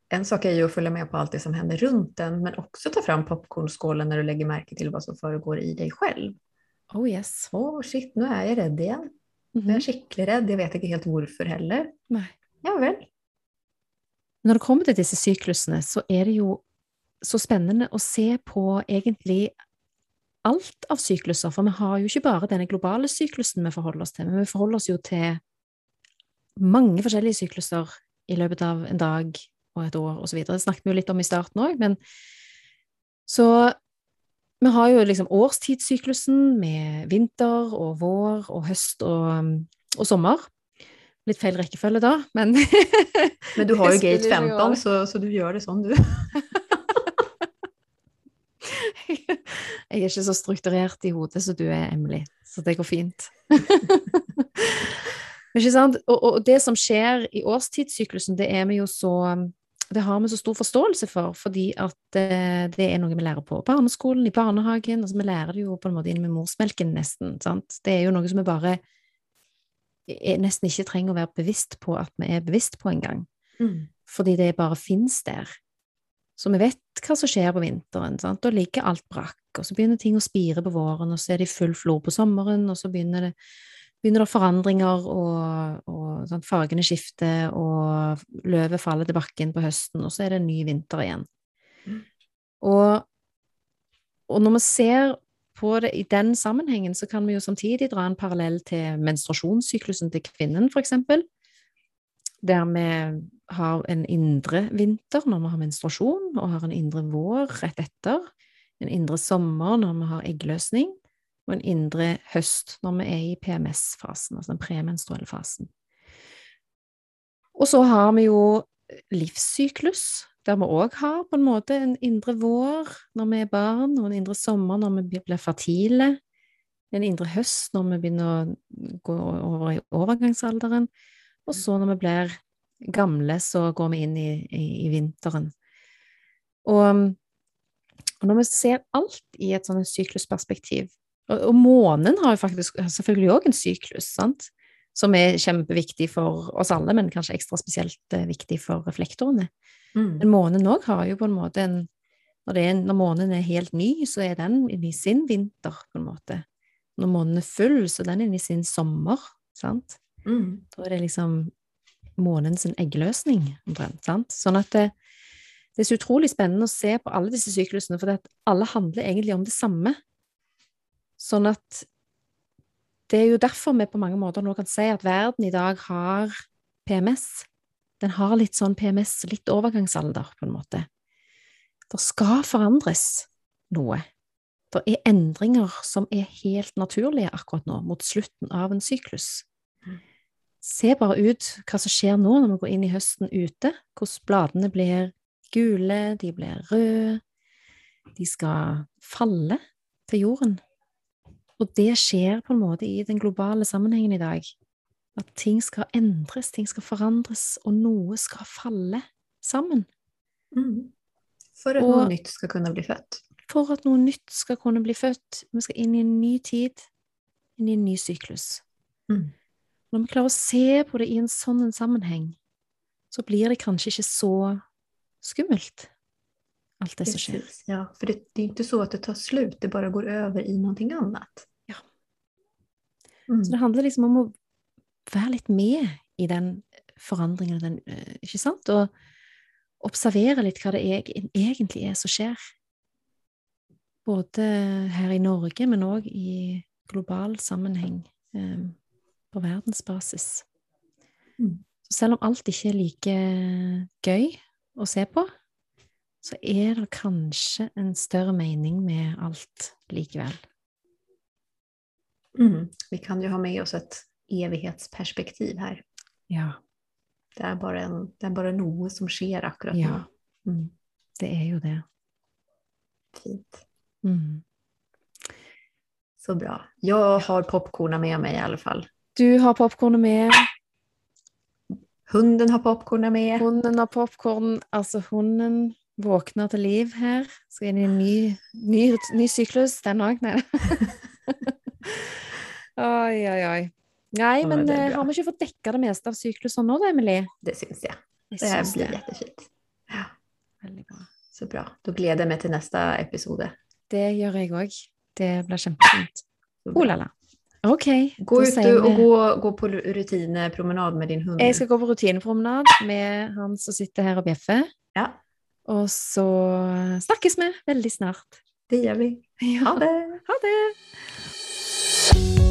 en 0.09 0.25
sak 0.25 0.45
är 0.45 0.51
ju 0.51 0.65
att 0.65 0.73
följa 0.73 0.89
med 0.89 1.11
på 1.11 1.17
allt 1.17 1.31
det 1.31 1.39
som 1.39 1.53
händer 1.53 1.77
runt 1.77 2.19
en, 2.19 2.43
men 2.43 2.55
också 2.57 2.89
ta 2.89 3.01
fram 3.01 3.25
popcornskålen 3.25 4.09
när 4.09 4.17
du 4.17 4.23
lägger 4.23 4.45
märke 4.45 4.75
till 4.75 4.89
vad 4.89 5.03
som 5.03 5.15
föregår 5.15 5.59
i 5.59 5.73
dig 5.73 5.91
själv. 5.91 6.33
Oh 6.93 7.09
yes. 7.09 7.49
Åh 7.51 7.79
oh, 7.79 7.81
shit, 7.81 8.15
nu 8.15 8.25
är 8.25 8.45
jag 8.45 8.57
rädd 8.57 8.79
igen. 8.79 8.99
Mm. 8.99 9.09
Jag 9.51 9.69
är 9.69 9.71
mhm. 9.71 9.81
skicklig 9.81 10.27
rädd, 10.27 10.49
jag 10.49 10.57
vet 10.57 10.75
inte 10.75 10.87
helt 10.87 11.05
varför 11.05 11.45
heller. 11.45 11.91
Nej. 12.07 12.31
Ja 12.61 12.77
väl. 12.77 12.95
Når 14.43 14.53
det 14.53 14.59
kommer 14.59 14.83
til 14.85 14.95
disse 14.95 15.15
syklusene, 15.15 15.79
så 15.81 16.01
er 16.09 16.25
det 16.27 16.33
jo 16.35 16.57
så 17.23 17.39
spennende 17.39 17.87
å 17.91 17.99
se 17.99 18.37
på 18.43 18.81
egentlig 18.87 19.53
alt 20.43 20.87
av 20.91 20.99
sykluser, 20.99 21.53
for 21.55 21.63
vi 21.63 21.71
har 21.77 22.01
jo 22.01 22.09
ikke 22.09 22.25
bare 22.25 22.49
denne 22.51 22.67
globale 22.67 23.07
syklusen 23.07 23.63
vi 23.63 23.71
forholder 23.71 24.03
oss 24.03 24.11
til, 24.11 24.27
men 24.27 24.43
vi 24.43 24.49
forholder 24.49 24.81
oss 24.81 24.89
jo 24.89 24.97
til 24.99 25.37
mange 26.61 27.03
forskjellige 27.05 27.43
sykluser 27.43 27.89
i 28.29 28.37
løpet 28.39 28.61
av 28.65 28.83
en 28.87 28.99
dag 28.99 29.31
og 29.73 29.85
et 29.85 29.95
år 29.97 30.21
osv. 30.23 30.43
Det 30.45 30.61
snakket 30.61 30.85
vi 30.85 30.93
jo 30.93 30.97
litt 30.99 31.11
om 31.11 31.21
i 31.21 31.27
starten 31.27 31.63
òg, 31.65 31.79
men 31.81 31.97
så 33.29 33.73
vi 34.63 34.71
har 34.71 34.89
jo 34.93 35.03
liksom 35.03 35.27
årstidssyklusen 35.33 36.59
med 36.59 37.09
vinter 37.11 37.73
og 37.75 37.97
vår 37.99 38.51
og 38.53 38.67
høst 38.69 39.03
og, 39.03 39.49
og 39.97 40.07
sommer. 40.07 40.37
Litt 41.27 41.39
feil 41.39 41.57
rekkefølge 41.59 41.99
da, 42.03 42.17
men 42.35 42.55
Men 43.57 43.67
du 43.67 43.75
har 43.79 43.93
jo 43.95 43.99
gate 44.03 44.29
15, 44.29 44.75
så, 44.79 45.05
så, 45.07 45.19
du 45.19 45.27
gjør 45.31 45.57
det 45.57 45.63
sånn, 45.63 45.83
du. 45.83 45.91
jeg 49.11 49.27
er 49.89 50.07
ikke 50.07 50.25
så 50.25 50.35
strukturert 50.35 51.07
i 51.07 51.13
hodet 51.15 51.43
som 51.43 51.55
du 51.59 51.65
er, 51.67 51.89
Emily, 51.91 52.23
så 52.47 52.63
det 52.65 52.77
går 52.79 52.87
fint. 52.87 53.29
Og, 55.53 56.17
og, 56.17 56.39
det 56.45 56.59
som 56.63 56.77
skjer 56.77 57.27
i 57.31 57.43
årstidssyklusen, 57.45 58.37
det 58.39 58.47
er 58.49 58.65
vi 58.69 58.79
jo 58.79 58.87
så 58.89 59.13
det 59.93 60.01
har 60.01 60.17
vi 60.23 60.29
så 60.31 60.39
stor 60.39 60.55
forståelse 60.57 61.05
for, 61.11 61.35
fordi 61.37 61.67
at 61.77 62.17
eh, 62.17 62.65
det 62.73 62.87
er 62.87 62.97
noe 62.97 63.13
vi 63.13 63.21
lærer 63.21 63.43
på 63.45 63.59
barneskolen, 63.67 64.25
i 64.25 64.33
barnehagen. 64.33 65.03
altså 65.03 65.19
Vi 65.19 65.27
lærer 65.27 65.53
det 65.53 65.65
jo 65.67 65.75
på 65.77 65.91
en 65.91 65.97
måte 65.99 66.09
inn 66.09 66.21
med 66.23 66.33
morsmelken, 66.33 66.95
nesten. 66.95 67.35
sant? 67.43 67.77
Det 67.85 67.93
er 67.93 68.07
jo 68.07 68.13
noe 68.15 68.25
som 68.31 68.41
vi 68.41 68.47
bare 68.47 68.77
nesten 70.41 70.67
ikke 70.67 70.87
trenger 70.87 71.13
å 71.13 71.17
være 71.19 71.35
bevisst 71.37 71.77
på 71.83 71.95
at 71.99 72.11
vi 72.19 72.31
er 72.33 72.43
bevisst 72.43 72.79
på 72.81 72.89
engang. 72.91 73.25
Mm. 73.61 73.93
Fordi 74.09 74.35
det 74.39 74.55
bare 74.57 74.79
fins 74.79 75.21
der. 75.27 75.51
Så 76.35 76.51
vi 76.51 76.59
vet 76.59 77.03
hva 77.05 77.15
som 77.15 77.29
skjer 77.29 77.53
på 77.53 77.61
vinteren. 77.63 78.17
Sant? 78.19 78.41
Da 78.43 78.51
ligger 78.51 78.87
alt 78.89 79.05
brakk, 79.11 79.39
og 79.57 79.67
så 79.67 79.77
begynner 79.77 79.99
ting 80.01 80.17
å 80.17 80.23
spire 80.23 80.63
på 80.65 80.73
våren, 80.73 81.13
og 81.13 81.21
så 81.21 81.33
er 81.33 81.41
det 81.41 81.47
i 81.47 81.53
full 81.53 81.75
flor 81.77 82.01
på 82.03 82.13
sommeren, 82.13 82.65
og 82.71 82.79
så 82.79 82.91
begynner 82.91 83.29
det, 83.29 83.33
begynner 84.03 84.25
det 84.25 84.31
forandringer, 84.31 85.05
og, 85.07 85.83
og 85.87 86.27
sant, 86.27 86.45
fargene 86.47 86.83
skifter, 86.83 87.53
og 87.55 88.19
løvet 88.43 88.81
faller 88.81 89.07
til 89.07 89.15
bakken 89.15 89.53
på 89.55 89.63
høsten, 89.63 90.03
og 90.03 90.11
så 90.11 90.25
er 90.25 90.33
det 90.33 90.41
en 90.41 90.49
ny 90.49 90.59
vinter 90.67 91.03
igjen. 91.05 91.27
Mm. 91.87 92.01
Og, 92.67 93.05
og 94.27 94.43
når 94.43 94.57
vi 94.57 94.63
ser 94.65 95.15
på 95.59 95.77
det 95.79 95.93
i 95.95 96.03
den 96.09 96.33
sammenhengen, 96.35 96.95
så 96.97 97.07
kan 97.07 97.27
vi 97.27 97.37
jo 97.37 97.43
samtidig 97.43 97.91
dra 97.91 98.07
en 98.09 98.17
parallell 98.19 98.59
til 98.67 98.99
menstruasjonssyklusen 98.99 100.11
til 100.11 100.25
kvinnen, 100.25 100.67
eksempel. 100.77 101.23
Der 102.43 102.65
vi 102.67 102.87
har 103.53 103.83
en 103.89 104.05
indre 104.09 104.67
vinter 104.71 105.23
når 105.29 105.39
vi 105.39 105.51
har 105.53 105.61
menstruasjon, 105.61 106.33
og 106.35 106.49
har 106.49 106.65
en 106.65 106.75
indre 106.75 107.05
vår 107.07 107.53
rett 107.61 107.79
etter. 107.79 108.19
En 108.81 108.91
indre 108.91 109.17
sommer 109.17 109.77
når 109.79 109.93
vi 110.01 110.09
har 110.09 110.27
eggløsning, 110.27 110.89
og 111.47 111.55
en 111.55 111.63
indre 111.73 112.17
høst 112.33 112.77
når 112.83 112.99
vi 112.99 113.07
er 113.13 113.23
i 113.31 113.39
PMS-fasen, 113.41 114.37
altså 114.37 114.53
den 114.53 114.61
premenstruelle 114.61 115.27
fasen. 115.27 115.69
Og 117.53 117.67
så 117.69 117.83
har 117.85 118.11
vi 118.17 118.27
jo 118.27 118.63
livssyklus, 119.13 120.25
der 120.45 120.57
vi 120.59 120.67
òg 120.67 120.95
har 120.99 121.23
på 121.29 121.37
en 121.37 121.45
måte 121.45 121.77
en 121.79 121.95
indre 122.03 122.35
vår 122.39 122.89
når 123.15 123.29
vi 123.31 123.41
er 123.43 123.51
barn, 123.51 123.97
og 123.99 124.09
en 124.09 124.17
indre 124.19 124.35
sommer 124.35 124.79
når 124.81 125.01
vi 125.01 125.19
blir 125.19 125.41
fertile, 125.41 126.15
en 126.93 127.03
indre 127.03 127.27
høst 127.33 127.73
når 127.73 127.93
vi 127.93 127.99
begynner 128.03 128.31
å 128.31 128.97
gå 129.05 129.17
over 129.17 129.69
i 129.73 129.81
overgangsalderen, 129.95 130.87
og 131.47 131.57
så 131.57 131.77
når 131.79 131.93
vi 131.93 131.99
blir 132.03 132.33
gamle, 132.93 133.39
så 133.39 133.71
går 133.75 133.93
vi 133.93 134.01
inn 134.05 134.17
i, 134.19 134.29
i, 134.51 134.63
i 134.85 134.89
vinteren. 134.91 135.49
Og, 136.69 136.83
og, 138.19 138.27
når 138.27 138.39
vi 138.39 138.45
ser 138.47 138.83
alt 138.95 139.39
i 139.39 139.51
et 139.55 139.67
sånt 139.67 139.87
syklusperspektiv 139.89 140.91
og, 141.31 141.53
månen 141.55 142.17
har 142.23 142.35
jo 142.35 142.41
faktisk 142.41 142.81
selvfølgelig 142.81 143.31
òg 143.31 143.47
en 143.47 143.55
syklus, 143.55 144.09
sant? 144.17 144.49
som 144.93 145.15
er 145.17 145.39
kjempeviktig 145.41 146.05
for 146.13 146.51
oss 146.59 146.69
alle, 146.69 146.93
men 146.93 147.07
kanskje 147.09 147.33
ekstra 147.33 147.57
spesielt 147.57 148.13
eh, 148.13 148.27
viktig 148.29 148.59
for 148.61 148.85
reflektorene. 148.85 149.47
Mm. 149.97 150.19
Men 150.19 150.29
månen 150.29 150.69
òg 150.69 150.85
har 150.85 151.07
jo 151.09 151.17
på 151.17 151.25
en 151.25 151.33
måte 151.33 151.63
en 151.63 151.79
når, 152.43 152.59
er, 152.59 152.73
når, 152.75 152.97
månen 152.99 153.31
er 153.31 153.45
helt 153.45 153.71
ny, 153.77 154.03
så 154.09 154.25
er 154.25 154.37
den 154.39 154.65
inne 154.67 154.89
i 154.89 154.95
sin 154.95 155.23
vinter, 155.29 155.77
på 155.91 155.99
en 155.99 156.07
måte. 156.09 156.41
Når 156.99 157.09
månen 157.09 157.39
er 157.39 157.45
full, 157.47 157.85
så 157.89 158.03
er 158.03 158.11
den 158.11 158.25
inne 158.25 158.39
i 158.39 158.43
sin 158.43 158.65
sommer, 158.67 159.21
sant? 159.55 159.97
Mm. 160.27 160.65
Da 160.75 160.83
er 160.83 160.95
det 160.95 161.03
liksom 161.05 161.37
månens 162.19 162.67
eggløsning, 162.75 163.45
omtrent, 163.67 164.03
sant? 164.05 164.35
Sånn 164.35 164.59
at 164.59 164.69
det, 164.75 164.89
det, 165.71 165.85
er 165.85 165.87
så 165.87 165.97
utrolig 165.97 166.33
spennende 166.33 166.67
å 166.67 166.73
se 166.73 166.97
på 166.99 167.13
alle 167.15 167.31
disse 167.33 167.53
syklusene, 167.55 167.99
for 168.01 168.19
alle 168.51 168.69
handler 168.75 169.07
egentlig 169.07 169.37
om 169.37 169.47
det 169.47 169.55
samme. 169.55 169.95
Sånn 171.23 171.47
at 171.47 171.83
det 173.11 173.19
er 173.21 173.29
jo 173.31 173.41
derfor 173.41 173.75
vi 173.77 173.87
på 173.87 174.01
mange 174.01 174.17
måter 174.19 174.43
nå 174.43 174.55
kan 174.57 174.67
si 174.67 174.85
at 174.91 175.05
verden 175.05 175.45
i 175.47 175.53
dag 175.53 175.79
har 175.85 176.33
PMS. 176.87 177.45
Den 178.03 178.15
har 178.17 178.35
litt 178.39 178.57
sånn 178.57 178.75
PMS, 178.75 179.21
litt 179.31 179.51
overgangsalder, 179.51 180.33
på 180.39 180.47
en 180.47 180.55
måte. 180.55 180.81
Det 181.91 181.99
skal 182.01 182.41
forandres 182.47 183.27
noe. 183.75 184.01
Det 184.73 184.81
er 184.89 185.03
endringer 185.07 185.71
som 185.85 186.07
er 186.11 186.25
helt 186.41 186.73
naturlige 186.79 187.31
akkurat 187.35 187.67
nå, 187.69 187.79
mot 187.85 188.01
slutten 188.03 188.51
av 188.51 188.73
en 188.73 188.81
syklus. 188.81 189.45
Se 190.63 190.95
bare 190.97 191.19
ut 191.21 191.49
hva 191.67 191.79
som 191.79 191.91
skjer 191.91 192.17
nå 192.17 192.39
når 192.39 192.55
vi 192.55 192.59
går 192.63 192.73
inn 192.73 192.85
i 192.87 192.91
høsten 192.93 193.29
ute, 193.29 193.73
hvordan 193.99 194.27
bladene 194.27 194.71
blir 194.73 195.11
gule, 195.53 196.15
de 196.17 196.33
blir 196.33 196.63
røde, 196.71 197.19
de 198.17 198.27
skal 198.27 198.85
falle 199.03 199.59
til 200.09 200.25
jorden. 200.25 200.57
Og 201.61 201.69
det 201.77 201.91
skjer 201.99 202.41
på 202.45 202.55
en 202.55 202.61
måte 202.63 202.87
i 202.87 203.03
den 203.07 203.19
globale 203.21 203.65
sammenhengen 203.65 204.15
i 204.15 204.21
dag. 204.21 204.47
At 205.19 205.29
ting 205.37 205.59
skal 205.61 205.85
endres, 205.93 206.49
ting 206.51 206.65
skal 206.69 206.85
forandres, 206.85 207.59
og 207.65 207.75
noe 207.77 208.17
skal 208.17 208.47
falle 208.49 209.03
sammen. 209.43 209.85
Mm. 210.55 210.89
For 211.57 211.77
at 211.77 211.85
og, 211.85 211.93
noe 211.93 212.09
nytt 212.09 212.31
skal 212.33 212.49
kunne 212.49 212.73
bli 212.73 212.85
født. 212.85 213.21
For 213.51 213.69
at 213.75 213.85
noe 213.85 214.01
nytt 214.01 214.33
skal 214.33 214.57
kunne 214.57 214.81
bli 214.83 214.95
født. 214.97 215.43
Vi 215.53 215.61
skal 215.61 215.79
inn 215.85 215.93
i 215.93 216.01
en 216.01 216.17
ny 216.21 216.37
tid, 216.43 216.81
inn 217.61 217.69
i 217.69 217.77
en 217.77 217.85
ny 217.85 217.95
syklus. 218.01 218.63
Mm. 219.11 219.29
Når 219.93 220.01
vi 220.01 220.09
klarer 220.09 220.31
å 220.31 220.33
se 220.33 220.83
på 220.89 221.01
det 221.01 221.11
i 221.13 221.19
en 221.21 221.29
sånn 221.29 221.67
sammenheng, 221.75 222.31
så 223.13 223.21
blir 223.21 223.51
det 223.51 223.61
kanskje 223.61 223.91
ikke 223.91 224.07
så 224.07 224.35
skummelt, 225.23 225.85
allt 226.83 226.97
det 226.99 227.05
som 227.05 227.19
sker. 227.19 227.43
Ja, 227.65 227.93
för 227.99 228.07
det, 228.07 228.19
det, 228.33 228.41
är 228.41 228.45
inte 228.45 228.63
så 228.63 228.81
att 228.81 228.91
det 228.91 228.97
tar 229.07 229.13
slut, 229.13 229.57
det 229.61 229.67
bara 229.67 229.89
går 229.89 230.07
över 230.07 230.41
i 230.41 230.57
någonting 230.57 230.91
annat. 230.91 231.47
Mm. 233.29 233.43
Så 233.43 233.51
det 233.51 233.57
handler 233.57 233.83
liksom 233.83 234.03
om 234.03 234.17
å 234.19 234.25
være 235.13 235.35
litt 235.35 235.49
med 235.51 235.87
i 236.21 236.27
den 236.27 236.55
forandringen, 236.99 237.59
den, 237.61 237.79
eh, 237.87 238.15
ikke 238.21 238.39
sant? 238.41 238.69
Og 238.69 238.91
observere 239.83 240.45
litt 240.45 240.61
hva 240.63 240.73
det 240.75 240.83
er, 240.83 241.09
egentlig 241.33 241.87
er 241.89 241.97
som 241.99 242.11
skjer. 242.11 242.47
Både 244.07 244.45
her 244.91 245.11
i 245.15 245.21
Norge, 245.23 245.67
men 245.67 245.85
òg 245.87 246.07
i 246.07 246.63
global 246.91 247.37
sammenheng 247.39 248.03
eh, 248.35 248.65
på 249.31 249.43
verdensbasis. 249.43 250.43
Mm. 251.39 251.63
Så 251.87 251.99
selv 251.99 252.17
om 252.17 252.27
alt 252.29 252.47
ikke 252.47 252.69
er 252.71 252.77
like 252.77 253.15
gøy 254.03 254.29
å 254.79 254.87
se 254.89 255.05
på, 255.05 255.25
så 256.23 256.35
er 256.41 256.75
det 256.75 256.89
kanskje 256.95 257.69
en 257.75 257.95
større 257.95 258.33
mening 258.33 258.77
med 258.85 259.15
alt 259.21 259.73
likevel. 259.89 260.33
Mm. 262.39 262.69
Vi 262.91 262.97
kan 262.97 263.21
ju 263.21 263.27
ha 263.29 263.37
med 263.37 263.61
oss 263.61 263.73
ett 263.73 263.95
evighetsperspektiv 264.31 265.57
här. 265.57 265.83
Ja, 266.27 266.51
Det 267.35 267.43
är 267.43 267.55
bara, 267.55 267.81
en, 267.81 268.11
det 268.17 268.25
är 268.25 268.29
bara 268.29 268.51
noe 268.51 268.89
som 268.89 269.09
sker 269.09 269.45
akkurat 269.45 269.75
Ja. 269.77 270.03
nu. 270.43 270.51
Mm. 270.51 270.69
det 271.19 271.27
er 271.35 271.43
jo 271.43 271.59
det. 271.59 271.81
Fint. 273.23 273.65
Mm. 274.03 274.43
Så 276.25 276.35
bra. 276.35 276.61
Jag 276.81 277.19
har 277.19 277.43
popcorna 277.43 277.97
med 277.99 278.19
mig 278.19 278.33
i 278.35 278.37
alla 278.39 278.57
fall. 278.57 278.87
Du 279.13 279.37
har 279.39 279.53
popkornet 279.53 279.99
med, 279.99 280.31
Hunden 282.11 282.49
har 282.49 282.59
popcorna 282.59 283.09
med. 283.09 283.39
hunden 283.39 283.79
har 283.79 283.85
popkorn. 283.85 284.61
Altså, 284.69 285.03
hunden 285.09 285.73
våkner 286.01 286.49
til 286.49 286.63
liv 286.65 286.93
her. 286.97 287.27
Skal 287.51 287.69
inn 287.71 287.77
i 287.77 287.85
en 287.87 287.97
ny, 287.99 288.15
ny, 288.53 288.83
ny 289.13 289.27
syklus, 289.29 289.79
den 289.85 290.01
òg. 290.01 290.21
Nei. 290.25 290.39
oi, 292.77 293.17
oi, 293.29 293.41
oi. 293.47 293.63
Nei, 294.13 294.41
Ja, 294.43 294.47
men 294.47 294.65
men 294.65 294.69
eh, 294.69 294.91
har 294.93 295.05
vi 295.07 295.15
ikke 295.15 295.25
fått 295.31 295.39
dekka 295.41 295.71
det 295.73 295.81
meste 295.81 296.11
av 296.11 296.17
syklusen 296.17 296.67
nå, 296.69 296.75
da, 296.81 296.91
Emilie? 296.93 297.23
Det 297.41 297.55
syns 297.57 297.81
jag. 297.85 297.95
Jeg 298.33 298.39
Det 298.43 298.49
syns 298.51 298.73
blir 298.75 298.91
det. 298.91 298.99
jättefint. 298.99 299.47
Ja, 299.89 300.03
Veldig 300.63 300.85
bra. 300.89 300.97
så 301.33 301.45
bra. 301.49 301.63
Då 301.85 301.91
gleder 301.97 302.23
jeg 302.23 302.29
meg 302.29 302.39
til 302.41 302.51
neste 302.53 302.83
episode. 303.01 303.49
Det 303.89 304.05
gjør 304.17 304.37
jeg 304.37 304.51
òg. 304.51 304.77
Det 305.17 305.31
blir 305.47 305.57
kjempefint. 305.57 306.23
Oh 306.75 306.85
la 306.85 306.95
la. 306.95 307.07
OK. 307.63 307.85
Gå 308.27 308.39
da 308.43 308.61
ut 308.69 308.85
og 308.85 308.95
gå, 308.97 309.09
gå 309.41 309.51
på 309.57 309.67
rutinepromenad 309.95 310.95
med 310.99 311.07
din 311.09 311.21
hund. 311.23 311.39
Jeg 311.41 311.55
skal 311.55 311.67
gå 311.67 311.77
på 311.79 311.89
rutinepromenad 311.89 312.65
med 312.85 313.33
han 313.37 313.57
som 313.57 313.73
sitter 313.73 314.03
her 314.03 314.17
og 314.21 314.25
bjeffer. 314.25 314.63
Ja, 314.95 315.07
Og 315.71 315.87
så 315.89 316.25
snakkes 317.05 317.37
vi 317.39 317.47
veldig 317.67 317.91
snart. 317.91 318.41
det 318.69 318.83
gjør 318.83 318.97
vi. 318.99 319.09
Ja. 319.41 319.63
Ha 319.69 319.75
det! 319.79 319.93
Ha 320.27 320.33
det! 320.43 322.42